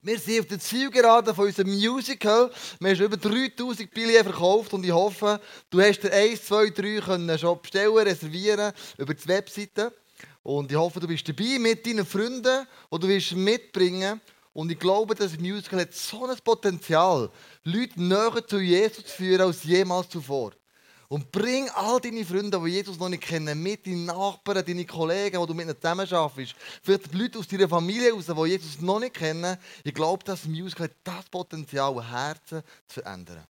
Wir 0.00 0.16
sind 0.16 0.40
auf 0.40 0.46
der 0.46 0.60
Zielgerade 0.60 1.34
von 1.34 1.46
unserem 1.46 1.74
Musical. 1.74 2.52
Wir 2.78 2.90
haben 2.90 3.02
über 3.02 3.16
3000 3.16 3.90
Billionen 3.92 4.22
verkauft 4.22 4.72
und 4.72 4.84
ich 4.84 4.92
hoffe, 4.92 5.40
du 5.70 5.80
hast 5.80 6.00
dir 6.04 6.12
1, 6.12 6.44
2, 6.44 6.70
3 6.70 7.00
können 7.00 7.36
schon 7.36 7.60
bestellen, 7.60 7.96
reservieren 7.96 8.72
über 8.96 9.12
die 9.12 9.26
Webseite. 9.26 9.92
Und 10.44 10.70
ich 10.70 10.76
hoffe, 10.78 11.00
du 11.00 11.08
bist 11.08 11.28
dabei 11.28 11.58
mit 11.58 11.84
deinen 11.84 12.06
Freunden 12.06 12.64
und 12.88 13.02
du 13.02 13.08
wirst 13.08 13.32
mitbringen. 13.32 14.20
Und 14.52 14.70
ich 14.70 14.78
glaube, 14.78 15.16
das 15.16 15.36
Musical 15.36 15.80
hat 15.80 15.92
so 15.92 16.26
ein 16.26 16.36
Potenzial, 16.44 17.28
Leute 17.64 18.00
näher 18.00 18.46
zu 18.46 18.60
Jesus 18.60 19.04
zu 19.04 19.16
führen 19.16 19.40
als 19.40 19.64
jemals 19.64 20.08
zuvor. 20.08 20.52
Und 21.10 21.32
bring 21.32 21.70
all 21.70 21.98
deine 22.00 22.22
Freunde, 22.22 22.60
die 22.62 22.70
Jesus 22.70 22.98
noch 22.98 23.08
nicht 23.08 23.22
kennen, 23.22 23.62
mit, 23.62 23.86
deine 23.86 23.96
Nachbarn, 23.96 24.62
deine 24.64 24.84
Kollegen, 24.84 25.40
die 25.40 25.46
du 25.46 25.54
mit 25.54 25.66
ihnen 25.66 25.80
zusammen 25.80 26.12
arbeitest. 26.12 26.54
Vielleicht 26.82 27.14
Leute 27.14 27.38
aus 27.38 27.48
deiner 27.48 27.68
Familie 27.68 28.12
raus, 28.12 28.26
die 28.26 28.50
Jesus 28.50 28.80
noch 28.82 29.00
nicht 29.00 29.14
kennen. 29.14 29.56
Ich 29.84 29.94
glaube, 29.94 30.22
das 30.24 30.44
Musical 30.44 30.84
hat 30.84 30.96
das 31.04 31.24
Potenzial, 31.30 31.94
Herzen 32.10 32.62
zu 32.86 33.00
verändern. 33.00 33.42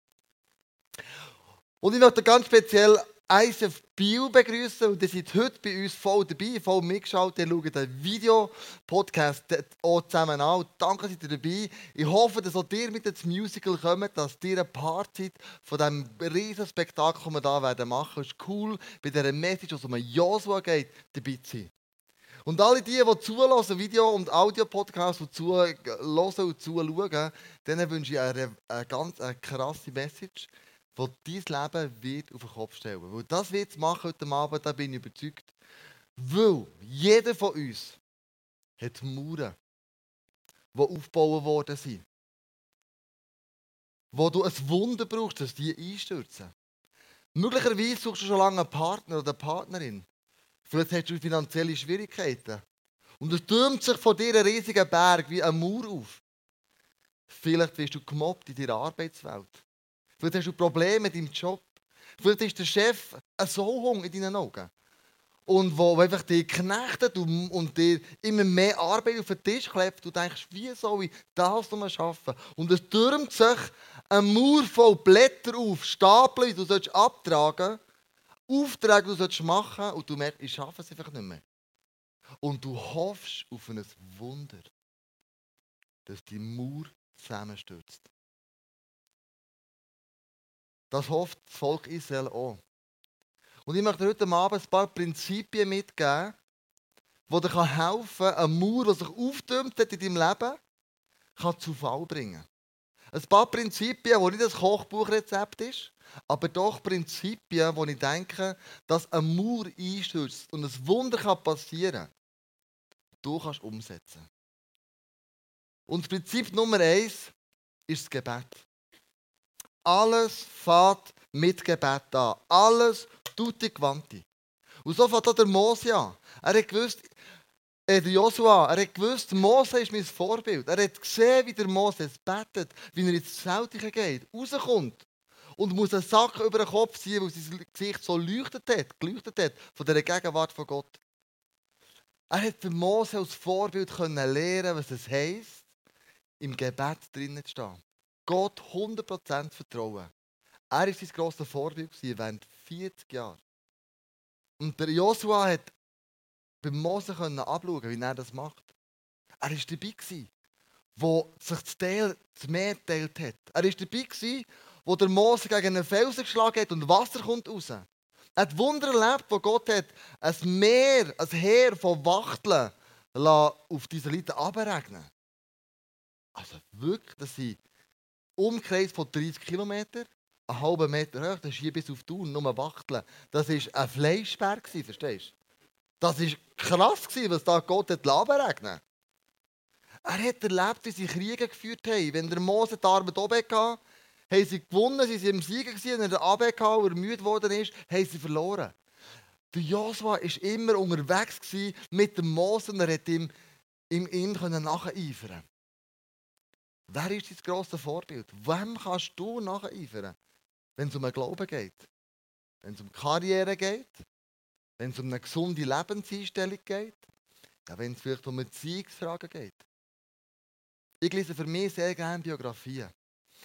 Und 1.79 1.93
ich 1.93 1.99
möchte 1.99 2.21
ganz 2.21 2.45
speziell 2.45 2.99
ISF 3.29 3.83
Bio 3.93 4.29
begrüßen 4.29 4.87
und 4.87 5.01
ihr 5.03 5.09
seid 5.09 5.33
heute 5.33 5.59
bei 5.61 5.83
uns 5.83 5.93
voll 5.93 6.23
dabei, 6.23 6.61
voll 6.61 6.81
mitgeschaut. 6.81 7.37
Ihr 7.37 7.45
schaut 7.45 7.75
den 7.75 8.01
Video-Podcast 8.01 9.43
auch 9.81 10.01
zusammen 10.03 10.39
an. 10.39 10.65
Danke, 10.77 11.09
dass 11.09 11.17
ihr 11.21 11.37
dabei 11.37 11.69
Ich 11.93 12.05
hoffe, 12.05 12.41
dass 12.41 12.55
auch 12.55 12.63
ihr 12.71 12.89
mit 12.89 13.05
ins 13.05 13.25
Musical 13.25 13.77
kommt, 13.77 14.17
dass 14.17 14.37
ihr 14.45 14.59
ein 14.59 14.71
Part 14.71 15.17
seid 15.17 15.33
von 15.61 15.77
diesem 15.77 16.09
riesen 16.21 16.65
Spektakel, 16.65 17.21
das 17.21 17.33
wir 17.33 17.51
hier 17.51 17.61
werden 17.63 17.89
machen. 17.89 18.21
Es 18.21 18.27
ist 18.27 18.35
cool, 18.47 18.77
bei 19.01 19.09
dieser 19.09 19.33
Message, 19.33 19.73
was 19.73 19.83
um 19.83 19.95
Joshua 19.97 20.61
geht, 20.61 20.89
dabei 21.11 21.37
zu 21.43 21.57
sein. 21.57 21.71
Und 22.45 22.61
alle 22.61 22.81
die, 22.81 23.03
die 23.03 23.19
zulassen, 23.19 23.77
Video- 23.77 24.11
und 24.11 24.31
Audio-Podcasts, 24.31 25.21
die 25.21 25.29
zuhören 25.31 25.75
und 25.99 26.61
zuschauen, 26.61 27.31
denen 27.67 27.89
wünsche 27.89 28.13
ich 28.13 28.19
eine, 28.21 28.55
eine 28.69 28.85
ganz 28.85 29.19
eine 29.19 29.35
krasse 29.35 29.91
Message 29.91 30.47
wo 30.97 31.07
dein 31.23 31.43
Leben 31.47 32.03
wird 32.03 32.33
auf 32.33 32.41
den 32.41 32.49
Kopf 32.49 32.75
stellen 32.75 33.13
Weil 33.13 33.23
das 33.23 33.51
wird 33.51 33.69
es 33.69 33.77
machen 33.77 34.03
heute 34.03 34.25
Abend, 34.25 34.65
da 34.65 34.71
bin 34.71 34.91
ich 34.91 34.97
überzeugt. 34.97 35.45
Weil 36.15 36.65
jeder 36.81 37.35
von 37.35 37.53
uns 37.53 37.93
hat 38.77 39.03
Mauern, 39.03 39.55
die 40.73 40.81
aufgebaut 40.81 41.43
worden 41.43 41.77
sind. 41.77 42.03
Wo 44.11 44.29
du 44.31 44.43
ein 44.43 44.69
Wunder 44.69 45.05
brauchst, 45.05 45.39
dass 45.39 45.53
die 45.53 45.75
einstürzen. 45.77 46.51
Möglicherweise 47.33 48.01
suchst 48.01 48.23
du 48.23 48.25
schon 48.25 48.39
lange 48.39 48.61
einen 48.61 48.69
Partner 48.69 49.19
oder 49.19 49.31
eine 49.31 49.37
Partnerin. 49.37 50.03
Vielleicht 50.63 50.91
hast 50.91 51.09
du 51.09 51.19
finanzielle 51.19 51.75
Schwierigkeiten. 51.75 52.59
Und 53.19 53.31
es 53.33 53.45
türmt 53.45 53.83
sich 53.83 53.97
von 53.97 54.17
dir 54.17 54.33
ein 54.33 54.45
riesiger 54.45 54.85
Berg 54.85 55.29
wie 55.29 55.43
ein 55.43 55.59
Mauer 55.59 55.87
auf. 55.87 56.21
Vielleicht 57.27 57.77
wirst 57.77 57.93
du 57.93 58.03
gemobbt 58.03 58.49
in 58.49 58.55
deiner 58.55 58.75
Arbeitswelt. 58.75 59.66
Vielleicht 60.17 60.35
hast 60.35 60.47
du 60.47 60.53
Probleme 60.53 61.01
mit 61.01 61.15
deinem 61.15 61.31
Job. 61.31 61.61
Vielleicht 62.19 62.41
ist 62.41 62.59
der 62.59 62.65
Chef 62.65 63.15
ein 63.37 63.47
Sauhung 63.47 64.03
in 64.03 64.11
deinen 64.11 64.35
Augen. 64.35 64.69
Und 65.45 65.77
wo 65.77 65.97
einfach 65.97 66.23
dich 66.23 66.45
knechtet 66.47 67.17
und, 67.17 67.77
dir 67.77 68.01
immer 68.21 68.43
mehr 68.43 68.77
Arbeit 68.77 69.19
auf 69.19 69.27
den 69.27 69.41
Tisch 69.41 69.69
klebt. 69.69 70.03
Du 70.03 70.11
denkst, 70.11 70.47
wie 70.49 70.73
soll 70.75 71.05
ich 71.05 71.11
das 71.33 71.71
noch 71.71 71.89
schaffen? 71.89 72.33
Und 72.55 72.69
es 72.71 72.81
türmt 72.89 73.31
sich 73.31 73.57
ein 74.09 74.33
Mauer 74.33 74.63
voll 74.63 74.97
Blätter 74.97 75.55
auf, 75.55 75.85
Stapel, 75.85 76.47
die 76.47 76.53
du 76.53 76.65
sollst 76.65 76.93
abtragen 76.93 77.79
Aufträge, 78.47 79.15
die 79.15 79.37
du 79.37 79.43
machen 79.43 79.83
sollst, 79.83 79.95
und 79.95 80.09
du 80.09 80.15
merkst, 80.15 80.41
ich 80.41 80.53
schaffe 80.53 80.81
es 80.81 80.91
einfach 80.91 81.11
nicht 81.11 81.21
mehr. 81.21 81.41
Und 82.39 82.63
du 82.63 82.77
hoffst 82.77 83.45
auf 83.49 83.69
ein 83.69 83.83
Wunder, 84.17 84.61
dass 86.05 86.23
die 86.23 86.39
Mauer 86.39 86.85
zusammenstürzt. 87.15 88.09
Das 90.89 91.09
hofft 91.09 91.39
das 91.45 91.57
Volk 91.57 91.87
Israel 91.87 92.27
auch. 92.27 92.57
Und 93.65 93.75
ich 93.75 93.81
möchte 93.81 94.05
heute 94.05 94.27
Abend 94.27 94.61
ein 94.61 94.69
paar 94.69 94.87
Prinzipien 94.87 95.67
mitgeben, 95.67 96.33
die 97.29 97.41
dir 97.41 97.77
helfen 97.77 98.07
können, 98.17 98.35
eine 98.35 98.47
Mauer, 98.47 98.85
die 98.85 98.99
sich 98.99 99.09
auftürmt 99.09 99.79
in 99.79 99.99
deinem 99.99 100.15
Leben, 100.15 100.57
kann 101.35 101.59
zu 101.59 101.73
Fall 101.73 102.05
bringen. 102.05 102.45
Ein 103.11 103.21
paar 103.23 103.45
Prinzipien, 103.49 104.19
die 104.19 104.31
nicht 104.31 104.41
das 104.41 104.55
Kochbuchrezept 104.55 105.61
ist, 105.61 105.91
aber 106.27 106.47
doch 106.47 106.81
Prinzipien, 106.81 107.75
wo 107.75 107.85
ich 107.85 107.99
denke, 107.99 108.57
dass 108.85 109.11
eine 109.11 109.21
Mauer 109.21 109.65
einstürzt 109.77 110.51
und 110.53 110.63
ein 110.63 110.87
Wunder 110.87 111.17
kann 111.17 111.43
passieren 111.43 112.05
kann. 112.05 112.11
Du 113.21 113.39
kannst 113.39 113.61
umsetzen. 113.61 114.29
Und 115.85 116.03
das 116.03 116.09
Prinzip 116.09 116.53
Nummer 116.53 116.79
eins 116.79 117.31
ist 117.87 118.03
das 118.03 118.09
Gebet. 118.09 118.66
Alles 119.87 120.43
fährt 120.43 121.13
mit 121.31 121.63
Gebet 121.63 122.13
an. 122.13 122.35
Alles 122.49 123.07
tut 123.37 123.61
die 123.61 123.69
Quanti. 123.69 124.21
Und 124.83 124.97
so 124.97 125.07
fährt 125.07 125.29
auch 125.29 125.33
der 125.33 125.45
Mose 125.45 125.95
an. 125.95 126.17
Er 126.41 126.57
hat 126.57 126.67
gewusst, 126.67 126.99
äh, 127.89 127.99
Joshua, 127.99 128.65
er 128.65 128.81
hat 128.81 128.93
gewusst, 128.93 129.31
Mose 129.31 129.79
ist 129.79 129.93
mein 129.93 130.03
Vorbild. 130.03 130.67
Er 130.67 130.83
hat 130.83 130.99
gesehen, 130.99 131.45
wie 131.45 131.53
der 131.53 131.69
Mose 131.69 132.11
betet, 132.25 132.73
wie 132.93 133.07
er 133.07 133.13
ins 133.13 133.37
Zeltige 133.37 133.89
geht, 133.89 134.27
rauskommt 134.33 135.07
und 135.55 135.73
muss 135.73 135.93
einen 135.93 136.03
Sack 136.03 136.37
über 136.41 136.57
den 136.57 136.67
Kopf 136.67 136.99
ziehen, 136.99 137.23
weil 137.23 137.29
sein 137.29 137.65
Gesicht 137.71 138.03
so 138.03 138.17
leuchtet 138.17 138.69
hat, 138.69 138.99
geleuchtet 138.99 139.39
hat 139.39 139.53
von 139.73 139.85
der 139.85 140.03
Gegenwart 140.03 140.51
von 140.51 140.67
Gott. 140.67 140.99
Er 142.27 142.41
hat 142.41 142.57
für 142.59 142.69
Mose 142.69 143.19
als 143.19 143.33
Vorbild 143.33 143.89
können 143.89 144.33
lernen, 144.33 144.75
was 144.75 144.91
es 144.91 145.07
heisst, 145.07 145.63
im 146.39 146.57
Gebet 146.57 146.97
drinnen 147.13 147.45
zu 147.45 147.51
stehen. 147.51 147.86
Gott 148.27 148.61
100% 148.73 149.51
vertrauen. 149.51 150.07
Er 150.69 150.87
war 150.87 150.93
sein 150.93 151.09
grosses 151.13 151.47
Vorbild 151.47 151.89
während 152.01 152.45
40 152.65 153.11
Jahren. 153.13 153.39
Und 154.59 154.79
der 154.79 154.89
Joshua 154.89 155.47
hat 155.47 155.71
bei 156.61 156.69
Mose 156.69 157.15
anschauen, 157.15 157.83
wie 157.83 158.01
er 158.01 158.13
das 158.13 158.33
macht. 158.33 158.63
Er 159.39 159.51
war 159.51 159.57
dabei, 159.57 160.27
wo 160.95 161.33
sich 161.39 161.61
das, 161.61 161.77
Teil, 161.77 162.17
das 162.33 162.47
Meer 162.47 162.75
geteilt 162.75 163.19
hat. 163.19 163.35
Er 163.53 163.63
war 163.63 163.71
dabei, 163.71 164.43
wo 164.83 164.95
der 164.95 165.09
Mose 165.09 165.47
gegen 165.47 165.67
einen 165.67 165.83
Felsen 165.85 166.23
geschlagen 166.23 166.61
hat 166.61 166.71
und 166.71 166.87
Wasser 166.89 167.21
kommt 167.21 167.47
raus. 167.47 167.69
Er 167.69 167.85
hat 168.35 168.57
Wunder 168.57 168.87
erlebt, 168.87 169.25
wo 169.29 169.39
Gott 169.39 169.69
hat 169.69 169.85
ein 170.19 170.59
Meer, 170.59 171.13
ein 171.17 171.27
Heer 171.29 171.75
von 171.75 172.03
Wachteln 172.05 172.71
auf 173.13 173.87
diese 173.87 174.09
Leute 174.09 174.35
abregnen 174.35 175.03
Also 176.33 176.57
wirklich, 176.71 177.15
dass 177.15 177.35
sie 177.35 177.57
Umkreis 178.37 178.91
von 178.91 179.11
30 179.11 179.39
Kilometern, 179.39 180.05
einen 180.45 180.61
halben 180.61 180.91
Meter 180.91 181.19
hoch, 181.19 181.39
das 181.39 181.51
ist 181.51 181.57
hier 181.57 181.73
bis 181.73 181.89
auf 181.89 182.03
Thun, 182.03 182.31
nur 182.31 182.57
Wachteln. 182.57 183.01
Das 183.31 183.49
war 183.49 183.81
ein 183.81 183.89
Fleischberg, 183.89 184.67
verstehst 184.67 185.29
du? 185.29 185.33
Das 185.99 186.19
war 186.19 186.27
krass, 186.55 187.07
was 187.29 187.43
da 187.43 187.59
Gott 187.59 187.89
hat 187.89 188.05
regnen 188.05 188.79
Er 190.03 190.23
hat 190.23 190.43
erlebt, 190.43 190.79
wie 190.83 190.91
sie 190.91 191.07
Kriege 191.07 191.47
geführt 191.47 191.87
haben. 191.87 192.13
Wenn 192.13 192.29
der 192.29 192.39
Mose 192.39 192.77
die 192.77 192.85
Arme 192.85 193.11
oben 193.15 193.35
hatte, 193.35 193.79
haben 194.31 194.45
sie 194.45 194.63
gewonnen, 194.63 195.07
sie 195.07 195.19
waren 195.19 195.35
im 195.35 195.41
Sieg. 195.41 195.83
Wenn 195.83 195.99
er 196.11 196.21
runter 196.21 196.47
hatte 196.47 196.77
und 196.77 196.91
ermüdet 196.91 197.23
worden 197.23 197.51
ist, 197.51 197.73
haben 197.89 198.05
sie 198.05 198.19
verloren. 198.19 198.71
Der 199.55 199.61
Josua 199.61 200.11
war 200.11 200.21
immer 200.21 200.77
unterwegs 200.77 201.39
mit 201.89 202.17
dem 202.17 202.29
Mose 202.29 202.71
und 202.71 202.81
er 202.81 202.93
hat 202.93 203.09
ihm, 203.09 203.29
ihm, 203.89 204.07
ihm 204.11 204.33
nacheifern 204.33 205.43
Wer 206.89 207.11
ist 207.11 207.29
dein 207.29 207.37
grosses 207.43 207.81
Vorbild? 207.81 208.27
Wem 208.45 208.77
kannst 208.77 209.11
du 209.15 209.41
nacheifern, 209.41 210.15
wenn 210.77 210.87
es 210.87 210.95
um 210.95 211.03
einen 211.03 211.13
Glauben 211.13 211.45
geht? 211.45 211.87
Wenn 212.61 212.73
es 212.73 212.81
um 212.81 212.91
Karriere 212.91 213.57
geht? 213.57 213.89
Wenn 214.77 214.91
es 214.91 214.99
um 214.99 215.07
eine 215.07 215.19
gesunde 215.19 215.63
Lebenseinstellung 215.63 216.59
geht? 216.63 216.95
Ja, 217.67 217.77
wenn 217.77 217.93
es 217.93 218.01
vielleicht 218.01 218.25
um 218.27 218.39
Erziehungsfragen 218.39 219.29
geht? 219.29 219.55
Ich 220.99 221.11
lese 221.11 221.35
für 221.35 221.45
mich 221.45 221.73
sehr 221.73 221.93
gerne 221.93 222.23
Biografien. 222.23 222.89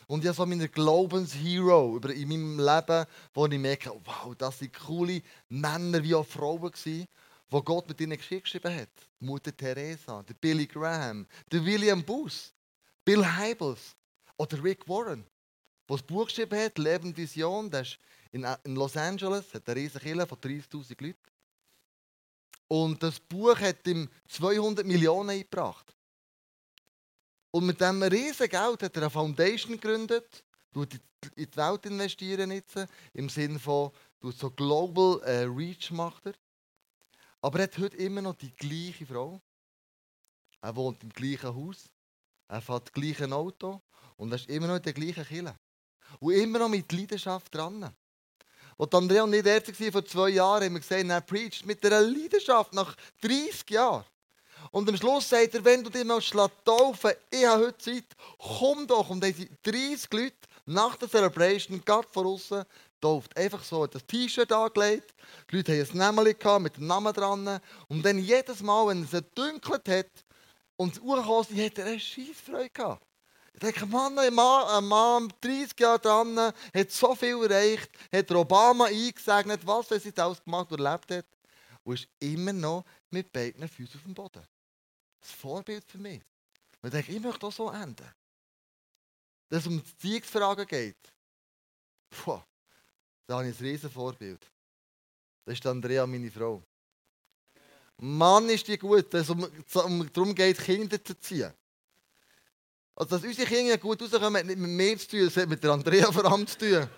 Und 0.06 0.24
habe 0.24 0.34
so 0.34 0.46
meine 0.46 0.68
Glaubenshero 0.68 1.98
in 1.98 2.28
meinem 2.28 2.58
Leben, 2.58 3.06
wo 3.34 3.46
ich 3.46 3.58
merke, 3.58 3.90
wow, 4.04 4.34
das 4.36 4.58
sind 4.58 4.72
coole 4.72 5.22
Männer 5.48 6.02
wie 6.02 6.14
auch 6.14 6.26
Frauen 6.26 6.70
gewesen, 6.70 7.06
wo 7.50 7.60
Gott 7.62 7.88
mit 7.88 8.00
ihnen 8.00 8.16
geschrieben 8.16 8.74
hat. 8.74 8.88
Die 9.20 9.24
Mutter 9.24 9.54
Teresa, 9.54 10.22
der 10.22 10.34
Billy 10.34 10.66
Graham, 10.66 11.26
der 11.50 11.64
William 11.64 12.02
Bus. 12.02 12.54
Bill 13.04 13.24
Hybels 13.24 13.96
oder 14.36 14.62
Rick 14.62 14.88
Warren, 14.88 15.24
der 15.88 15.96
das 15.96 16.06
Buch 16.06 16.26
geschrieben 16.26 16.58
hat, 16.58 16.78
Leben 16.78 17.16
Vision, 17.16 17.70
der 17.70 17.82
ist 17.82 17.98
in, 18.30 18.46
in 18.64 18.74
Los 18.74 18.96
Angeles, 18.96 19.52
hat 19.52 19.68
eine 19.68 19.80
riesige 19.80 20.00
Kirche 20.00 20.26
von 20.26 20.38
30'000 20.38 21.02
Leuten. 21.02 21.18
Und 22.68 23.02
das 23.02 23.20
Buch 23.20 23.58
hat 23.58 23.86
ihm 23.86 24.08
200 24.28 24.86
Millionen 24.86 25.30
eingebracht. 25.30 25.94
Und 27.50 27.66
mit 27.66 27.80
diesem 27.80 28.02
riesigen 28.02 28.50
Geld 28.50 28.82
hat 28.82 28.96
er 28.96 29.02
eine 29.02 29.10
Foundation 29.10 29.72
gegründet, 29.72 30.42
tut 30.72 30.94
in 31.36 31.50
die 31.50 31.56
Welt 31.56 31.86
investieren 31.86 32.50
jetzt, 32.50 32.76
im 33.12 33.28
Sinne 33.28 33.58
von 33.58 33.90
so 34.22 34.50
Global 34.50 35.20
äh, 35.24 35.44
Reach 35.44 35.90
macht 35.90 36.26
er. 36.26 36.34
Aber 37.42 37.58
er 37.58 37.64
hat 37.64 37.78
heute 37.78 37.96
immer 37.98 38.22
noch 38.22 38.36
die 38.36 38.52
gleiche 38.52 39.04
Frau. 39.04 39.40
Er 40.62 40.74
wohnt 40.74 41.02
im 41.02 41.10
gleichen 41.10 41.54
Haus. 41.54 41.90
Er 42.52 42.60
fährt 42.60 42.88
das 42.88 42.92
gleiche 42.92 43.32
Auto 43.32 43.80
und 44.18 44.30
er 44.30 44.36
ist 44.36 44.50
immer 44.50 44.66
noch 44.66 44.76
in 44.76 44.82
der 44.82 44.92
gleichen 44.92 45.24
Kille. 45.24 45.56
Und 46.20 46.34
immer 46.34 46.58
noch 46.58 46.68
mit 46.68 46.92
Leidenschaft 46.92 47.54
dran. 47.54 47.90
Und 48.76 48.94
Andrea 48.94 49.22
und 49.22 49.32
ich 49.32 49.42
dort 49.42 49.80
waren 49.80 49.92
vor 49.92 50.04
zwei 50.04 50.28
Jahren, 50.28 50.64
haben 50.64 50.74
wir 50.74 50.80
gesehen, 50.80 51.08
er 51.08 51.22
preacht 51.22 51.64
mit 51.64 51.82
einer 51.86 52.02
Leidenschaft 52.02 52.74
nach 52.74 52.94
30 53.22 53.70
Jahren. 53.70 54.04
Und 54.70 54.86
am 54.86 54.96
Schluss 54.98 55.30
sagt 55.30 55.54
er, 55.54 55.64
wenn 55.64 55.82
du 55.82 55.88
dich 55.88 56.04
mal 56.04 56.20
taufen 56.62 57.12
ich 57.30 57.46
habe 57.46 57.68
heute 57.68 57.78
Zeit, 57.78 58.04
komm 58.36 58.86
doch. 58.86 59.08
Und 59.08 59.24
sind 59.24 59.58
30 59.62 60.12
Leute 60.12 60.36
nach 60.66 60.96
der 60.96 61.08
Celebration, 61.08 61.82
gerade 61.82 62.06
von 62.12 62.26
außen, 62.26 62.64
tauft. 63.00 63.34
Einfach 63.34 63.64
so, 63.64 63.86
das 63.86 64.04
T-Shirt 64.04 64.52
angelegt, 64.52 65.14
die 65.50 65.56
Leute 65.56 65.80
hatten 65.80 65.92
ein 66.02 66.14
Namen 66.14 66.62
mit 66.62 66.76
dem 66.76 66.86
Namen 66.86 67.14
dran. 67.14 67.60
Und 67.88 68.04
dann 68.04 68.18
jedes 68.18 68.60
Mal, 68.60 68.88
wenn 68.88 69.04
es 69.04 69.24
dunkelt 69.34 69.88
hat 69.88 70.24
und 70.82 70.96
es 70.96 71.00
hochgekommen 71.00 71.42
ist, 71.42 71.64
hat 71.64 71.78
er 71.78 71.86
eine 71.86 72.00
Scheissfreude 72.00 72.70
gehabt. 72.70 73.06
Ich 73.54 73.60
denke, 73.60 73.86
Mann, 73.86 74.18
ein 74.18 74.34
Mann, 74.34 74.66
ein 74.66 74.84
Mann 74.84 75.32
30 75.40 75.78
Jahre 75.78 76.00
dran, 76.00 76.36
hat 76.36 76.90
so 76.90 77.14
viel 77.14 77.40
erreicht, 77.44 77.90
hat 78.12 78.30
Obama 78.32 78.86
eingesegnet, 78.86 79.64
was 79.64 79.92
er 79.92 80.00
sich 80.00 80.18
alles 80.18 80.42
gemacht 80.42 80.72
und 80.72 80.80
erlebt 80.80 81.10
hat. 81.12 81.26
Und 81.84 81.94
ist 81.94 82.08
immer 82.18 82.52
noch 82.52 82.84
mit 83.10 83.32
beiden 83.32 83.68
Füßen 83.68 83.94
auf 83.96 84.02
dem 84.02 84.14
Boden. 84.14 84.42
Das 85.20 85.30
Vorbild 85.30 85.84
für 85.84 85.98
mich. 85.98 86.20
Und 86.80 86.88
ich 86.88 86.90
denke, 86.90 87.12
ich 87.12 87.20
möchte 87.20 87.46
auch 87.46 87.52
so 87.52 87.70
enden. 87.70 88.10
Dass 89.48 89.60
es 89.60 89.66
um 89.68 89.76
die 89.76 89.88
Beziehungsfragen 89.88 90.66
geht. 90.66 91.12
Puh, 92.10 92.40
da 93.26 93.36
habe 93.36 93.48
ich 93.48 93.60
ein 93.60 93.64
riesen 93.64 93.90
Vorbild. 93.90 94.50
Das 95.44 95.54
ist 95.54 95.66
Andrea, 95.66 96.06
meine 96.06 96.30
Frau. 96.30 96.60
Mann, 98.04 98.48
ist 98.48 98.66
die 98.66 98.76
gut, 98.76 99.14
dass 99.14 99.28
es 99.28 99.30
um, 99.76 100.10
darum 100.12 100.34
geht, 100.34 100.58
Kinder 100.58 101.02
zu 101.04 101.18
ziehen. 101.20 101.52
Also, 102.96 103.16
dass 103.16 103.24
unsere 103.24 103.46
Kinder 103.46 103.78
gut 103.78 104.02
rauskommen, 104.02 104.40
hat 104.40 104.44
nicht 104.44 104.58
mit 104.58 104.70
mir 104.70 104.98
zu 104.98 105.06
tun, 105.06 105.24
das 105.26 105.36
hat 105.36 105.48
mit 105.48 105.64
Andrea 105.64 106.10
vor 106.10 106.24
allem 106.24 106.44
zu 106.44 106.58
tun. 106.58 106.88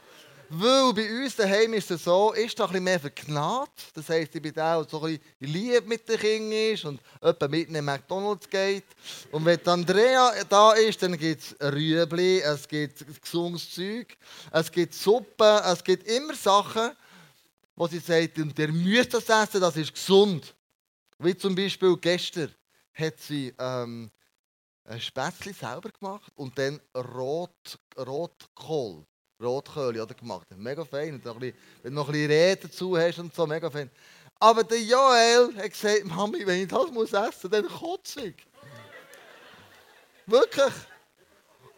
Weil 0.49 0.95
bei 0.95 1.23
uns 1.23 1.37
daheim 1.37 1.75
ist 1.75 1.91
es 1.91 2.05
so, 2.05 2.33
ist 2.33 2.59
da 2.59 2.65
ein 2.65 2.71
bisschen 2.71 2.85
mehr 2.85 3.01
verknallt. 3.01 3.69
Das 3.93 4.09
heisst, 4.09 4.35
ich 4.35 4.41
bin 4.41 4.55
der, 4.55 4.79
der 4.79 4.89
so 4.89 5.03
ein 5.03 5.21
bisschen 5.39 5.55
lieb 5.55 5.87
mit 5.87 6.09
den 6.09 6.19
Kindern 6.19 6.73
ist 6.73 6.85
und 6.87 7.01
jemand 7.23 7.51
mit 7.51 7.69
in 7.69 7.85
McDonalds 7.85 8.49
geht. 8.49 8.85
Und 9.31 9.45
wenn 9.45 9.67
Andrea 9.67 10.33
da 10.49 10.73
ist, 10.73 11.03
dann 11.03 11.19
gibt 11.19 11.43
es 11.43 11.55
Rüebli, 11.61 12.41
es 12.41 12.67
gibt 12.67 13.05
gesundes 13.21 13.75
Zeug, 13.75 14.17
es 14.53 14.73
gibt 14.73 14.95
Suppe, 14.95 15.63
es 15.67 15.85
gibt 15.85 16.09
immer 16.09 16.35
Sachen, 16.35 16.93
wo 17.77 17.87
sie 17.89 17.99
sagt, 17.99 18.39
und 18.39 18.59
ihr 18.59 18.73
müsst 18.73 19.13
das 19.13 19.29
essen, 19.29 19.61
das 19.61 19.77
ist 19.77 19.93
gesund. 19.93 20.55
Wie 21.19 21.37
zum 21.37 21.55
Beispiel 21.55 21.97
gestern 21.97 22.55
hat 22.93 23.19
sie 23.21 23.55
ähm, 23.59 24.11
ein 24.85 25.01
Spätzle 25.01 25.53
selber 25.53 25.91
gemacht 25.91 26.33
und 26.37 26.59
dann 26.59 26.81
Rot, 26.97 27.79
Rotkohl, 27.97 29.05
Rotkohl 29.41 30.01
oder, 30.01 30.15
gemacht. 30.15 30.47
Mega 30.57 30.85
fein. 30.85 31.15
Und 31.15 31.25
wenn 31.25 31.55
du 31.83 31.91
noch 31.91 32.09
ein 32.09 32.13
bisschen 32.13 32.31
Reden 32.31 32.63
dazu 32.63 32.97
hast 32.97 33.19
und 33.19 33.35
so, 33.35 33.47
mega 33.47 33.71
fein. 33.71 33.91
Aber 34.41 34.65
der 34.65 34.83
Joel 34.83 35.55
hat 35.57 35.71
gesagt, 35.71 36.05
Mami, 36.05 36.47
wenn 36.47 36.63
ich 36.63 36.69
das 36.69 36.91
muss 36.91 37.13
essen 37.13 37.51
dann 37.51 37.67
kotze 37.67 38.27
ich. 38.27 38.47
Wirklich. 40.27 40.75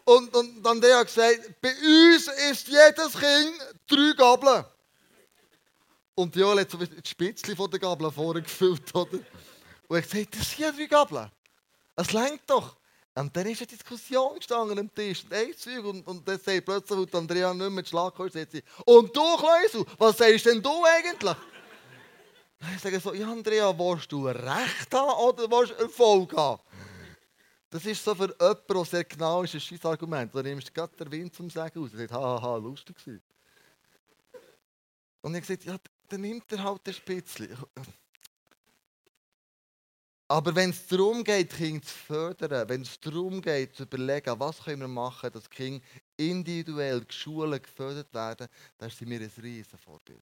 Und, 0.05 0.33
und 0.35 0.63
dann 0.63 0.81
der 0.81 0.99
hat 0.99 1.07
gesagt, 1.07 1.61
bei 1.61 1.69
uns 1.69 2.27
ist 2.49 2.67
jedes 2.67 3.13
Kind 3.13 3.75
drei 3.87 4.13
Gabeln. 4.17 4.65
Und 6.19 6.35
Joel 6.35 6.61
hat 6.61 6.71
so 6.71 6.79
die 6.79 7.07
Spitzchen 7.07 7.55
von 7.55 7.69
der 7.69 7.79
Gabel 7.79 8.09
vorgefüllt, 8.09 8.93
oder? 8.95 9.19
Und 9.87 9.97
hat 9.97 10.09
gesagt, 10.09 10.35
das 10.35 10.49
sind 10.49 10.59
ja 10.61 10.71
drei 10.71 10.87
Gabeln. 10.87 11.31
Es 11.95 12.11
lenkt 12.11 12.49
doch. 12.49 12.75
Und 13.13 13.37
dann 13.37 13.45
ist 13.45 13.61
eine 13.61 13.67
Diskussion 13.67 14.35
gestanden 14.35 14.79
am 14.79 14.93
Tisch. 14.95 15.23
Und 15.25 15.33
ein 15.33 15.55
Zeug. 15.55 15.85
Und, 15.85 16.07
und 16.07 16.27
dann 16.27 16.39
sagt 16.39 16.65
plötzlich, 16.65 17.13
Andrea 17.13 17.53
nicht 17.53 17.69
mehr 17.69 17.85
Schlag 17.85 18.15
kommt, 18.15 18.33
sagt 18.33 18.51
sie, 18.51 18.63
und 18.85 19.15
du, 19.15 19.37
Kleusel, 19.37 19.85
was 19.99 20.17
sagst 20.17 20.47
denn 20.47 20.59
du 20.59 20.83
eigentlich? 20.85 21.37
Ich 22.75 22.81
sage 22.81 22.99
so, 22.99 23.13
ja, 23.13 23.31
Andrea, 23.31 23.77
willst 23.77 24.11
du 24.11 24.25
Recht 24.25 24.91
haben 24.95 25.19
oder 25.19 25.43
willst 25.51 25.73
du 25.73 25.83
Erfolg 25.83 26.35
haben? 26.35 26.63
Das 27.69 27.85
ist 27.85 28.03
so 28.03 28.15
für 28.15 28.35
jemanden, 28.39 28.63
der 28.67 28.85
sehr 28.85 29.03
genau 29.03 29.43
ist, 29.43 29.53
ein 29.53 29.61
scheiß 29.61 29.85
Argument. 29.85 30.33
Da 30.33 30.41
nimmst 30.41 30.69
du 30.69 30.73
gerade 30.73 30.95
den 30.95 31.11
Wind 31.11 31.35
zum 31.35 31.51
Sagen 31.51 31.79
raus. 31.79 31.91
Er 31.93 31.99
sagt, 31.99 32.11
haha, 32.11 32.57
lustig 32.57 32.97
gewesen. 32.97 33.21
Und 35.21 35.35
ich 35.35 35.41
gesagt, 35.41 35.65
ja, 35.65 35.77
dann 36.07 36.21
nimmt 36.21 36.51
er 36.51 36.63
halt 36.63 36.87
ein 36.87 36.93
Spitzchen. 36.93 37.55
Aber 40.29 40.53
wenn 40.55 40.71
es 40.71 40.85
darum 40.87 41.23
geht, 41.23 41.53
Kinder 41.53 41.85
zu 41.85 41.93
fördern, 41.93 42.67
wenn 42.67 42.81
es 42.81 42.99
darum 42.99 43.41
geht, 43.41 43.75
zu 43.75 43.83
überlegen, 43.83 44.37
was 44.39 44.61
können 44.61 44.81
wir 44.81 44.87
machen, 44.89 45.31
dass 45.31 45.49
Kinder 45.49 45.85
individuell 46.17 47.05
geschult, 47.05 47.63
gefördert 47.63 48.13
werden, 48.13 48.47
dann 48.77 48.89
sind 48.89 49.09
wir 49.09 49.21
ein 49.21 49.31
riesen 49.41 49.79
Vorbild. 49.79 50.21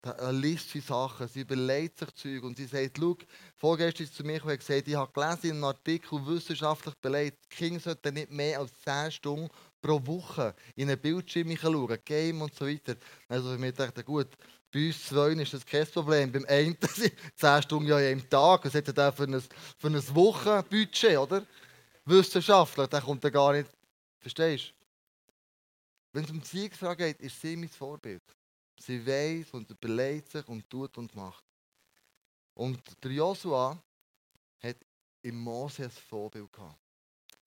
Da 0.00 0.30
liest 0.30 0.70
sie 0.70 0.80
Sachen, 0.80 1.28
sie 1.28 1.42
überlegt 1.42 1.98
sich 1.98 2.12
Zeug 2.14 2.42
und 2.42 2.56
sie 2.56 2.66
sagt, 2.66 2.98
schau, 2.98 3.16
vorgestern 3.54 4.04
ist 4.04 4.16
zu 4.16 4.24
mir 4.24 4.44
und 4.44 4.58
gesagt, 4.58 4.88
ich 4.88 4.96
habe 4.96 5.12
gelesen 5.12 5.44
in 5.44 5.50
einem 5.52 5.64
Artikel 5.64 6.26
wissenschaftlich 6.26 6.94
belegt, 6.96 7.48
Kinder 7.50 7.80
sollten 7.80 8.14
nicht 8.14 8.30
mehr 8.30 8.58
als 8.58 8.72
10 8.80 9.12
Stunden 9.12 9.50
pro 9.82 10.00
Woche 10.06 10.54
in 10.76 10.88
einen 10.88 11.00
Bildschirm 11.00 11.54
schauen, 11.56 11.98
Game 12.04 12.40
und 12.40 12.54
so 12.54 12.66
weiter. 12.66 12.96
Also 13.28 13.54
ich 13.54 13.74
dachte, 13.74 14.04
gut, 14.04 14.28
bei 14.72 14.86
uns 14.86 15.04
zwei 15.04 15.32
ist 15.32 15.52
das 15.52 15.66
kein 15.66 15.86
Problem. 15.86 16.32
Beim 16.32 16.46
einen 16.46 16.76
sind 16.94 17.12
10 17.36 17.62
Stunden 17.62 17.88
ja 17.88 17.98
im 18.00 18.28
Tag. 18.30 18.64
Was 18.64 18.74
hat 18.74 18.96
er 18.96 19.12
für 19.12 19.24
ein, 19.24 19.42
für 19.76 19.88
ein 19.88 20.14
Wochenbudget, 20.14 21.18
oder? 21.18 21.46
Wissenschaftler, 22.04 22.88
der 22.88 23.02
kommt 23.02 23.22
da 23.22 23.30
gar 23.30 23.52
nicht. 23.52 23.68
Verstehst 24.18 24.70
du? 24.70 24.82
Wenn 26.12 26.24
es 26.24 26.30
um 26.30 26.40
Beziehungsfragen 26.40 27.06
geht, 27.06 27.20
ist 27.20 27.40
sie 27.40 27.56
mein 27.56 27.68
Vorbild. 27.68 28.22
Sie 28.78 29.04
weiß 29.06 29.50
und 29.52 29.70
überlegt 29.70 30.30
sich 30.30 30.46
und 30.48 30.68
tut 30.68 30.96
und 30.98 31.14
macht. 31.14 31.44
Und 32.54 32.80
der 33.02 33.12
Joshua 33.12 33.82
hat 34.62 34.76
im 35.22 35.38
Mose 35.38 35.84
ein 35.84 35.90
Vorbild 35.90 36.52
gehabt. 36.52 36.81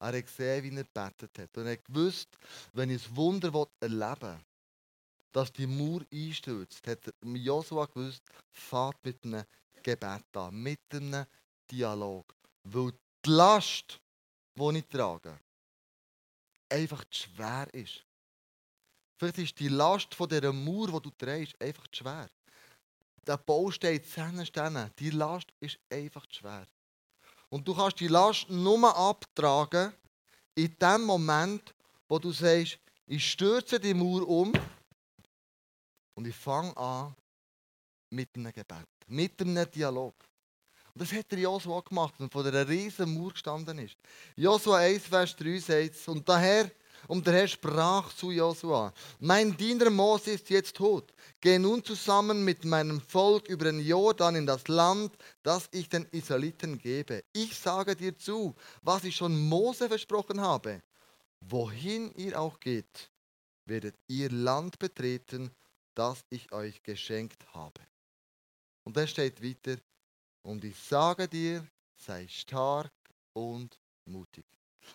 Er 0.06 0.18
hat 0.20 0.26
gesehen, 0.28 0.64
wie 0.64 0.78
er 0.78 0.84
gebetet 0.84 1.40
hat. 1.40 1.58
Und 1.58 1.66
er 1.66 1.72
hat 1.72 1.86
gewusst, 1.86 2.38
wenn 2.74 2.92
ich 2.92 3.08
ein 3.08 3.16
Wunder 3.16 3.68
erleben 3.80 4.22
will, 4.22 4.46
dass 5.32 5.52
die 5.52 5.66
Mauer 5.66 6.02
einstürzt, 6.14 6.86
hat 6.86 7.12
Joshua 7.24 7.88
gewusst, 7.88 8.22
fahrt 8.52 9.04
mit 9.04 9.26
einem 9.26 9.44
Gebet 9.82 10.38
an, 10.38 10.62
mit 10.62 10.80
einem 10.92 11.26
Dialog. 11.72 12.36
Weil 12.66 12.94
die 13.26 13.30
Last, 13.32 14.00
die 14.54 14.78
ich 14.78 14.86
trage, 14.86 15.40
einfach 16.70 17.04
zu 17.06 17.24
schwer 17.24 17.68
ist. 17.74 18.06
Vielleicht 19.18 19.40
ist 19.40 19.60
die 19.60 19.70
Last 19.70 20.14
von 20.14 20.30
dieser 20.30 20.54
Mauer, 20.54 20.88
die 20.88 21.02
du 21.02 21.10
trägst, 21.18 21.60
einfach 21.60 21.88
zu 21.88 22.04
schwer. 22.04 22.30
Der 23.26 23.38
Bau 23.38 23.72
steht 23.72 24.06
Steine. 24.06 24.92
Die 25.00 25.10
Last 25.10 25.52
ist 25.60 25.80
einfach 25.90 26.28
zu 26.28 26.42
schwer. 26.42 26.68
Und 27.50 27.68
du 27.68 27.76
kannst 27.76 28.00
die 28.00 28.08
Last 28.08 28.50
nur 28.50 28.96
abtragen 28.96 29.94
in 30.56 30.76
dem 30.80 31.04
Moment, 31.04 31.74
wo 32.08 32.20
du 32.20 32.32
sagst, 32.32 32.80
ich 33.08 33.32
stürze 33.32 33.80
die 33.80 33.94
Mauer 33.94 34.28
um 34.28 34.54
und 36.16 36.28
ich 36.28 36.36
fange 36.36 36.76
an 36.76 37.16
mit 38.10 38.30
einem 38.36 38.52
Gebet, 38.52 38.88
mit 39.08 39.40
einem 39.42 39.70
Dialog. 39.70 40.16
Und 40.94 41.02
das 41.02 41.12
hat 41.12 41.32
der 41.32 41.40
Josua 41.40 41.82
gemacht 41.82 42.16
und 42.20 42.32
vor 42.32 42.46
einer 42.46 42.68
riesen 42.68 43.14
Mauer 43.14 43.32
gestanden 43.32 43.80
ist. 43.80 43.98
Josua 44.36 44.78
1, 44.78 45.08
Vers 45.08 45.36
3 45.36 45.60
sagt 45.60 46.08
und 46.08 46.28
daher, 46.28 46.72
und 47.08 47.26
der 47.26 47.34
Herr 47.34 47.48
sprach 47.48 48.14
zu 48.14 48.32
Josua, 48.32 48.94
mein 49.20 49.56
Diener 49.56 49.90
Mose 49.90 50.32
ist 50.32 50.50
jetzt 50.50 50.76
tot. 50.76 51.14
Geh 51.42 51.60
nun 51.60 51.84
zusammen 51.84 52.44
mit 52.44 52.66
meinem 52.66 53.02
Volk 53.02 53.48
über 53.48 53.66
den 53.66 53.80
Jordan 53.80 54.36
in 54.36 54.46
das 54.46 54.68
Land, 54.68 55.16
das 55.44 55.68
ich 55.72 55.90
den 55.90 56.06
Israeliten 56.12 56.78
gebe. 56.78 57.24
Ich 57.34 57.58
sage 57.58 57.96
dir 57.96 58.18
zu, 58.18 58.56
was 58.82 59.04
ich 59.04 59.16
schon 59.16 59.48
Mose 59.48 59.88
versprochen 59.88 60.42
habe. 60.42 60.82
Wohin 61.42 62.12
ihr 62.16 62.40
auch 62.40 62.60
geht, 62.60 63.12
werdet 63.66 63.96
ihr 64.08 64.32
Land 64.32 64.80
betreten 64.80 65.52
das 65.96 66.26
ich 66.30 66.52
euch 66.52 66.84
geschenkt 66.84 67.54
habe. 67.54 67.82
Und 68.84 68.96
da 68.98 69.08
steht 69.08 69.42
weiter, 69.42 69.82
und 70.44 70.64
ich 70.64 70.78
sage 70.78 71.28
dir, 71.28 71.68
sei 71.96 72.28
stark 72.28 72.94
und 73.34 73.80
mutig. 74.06 74.46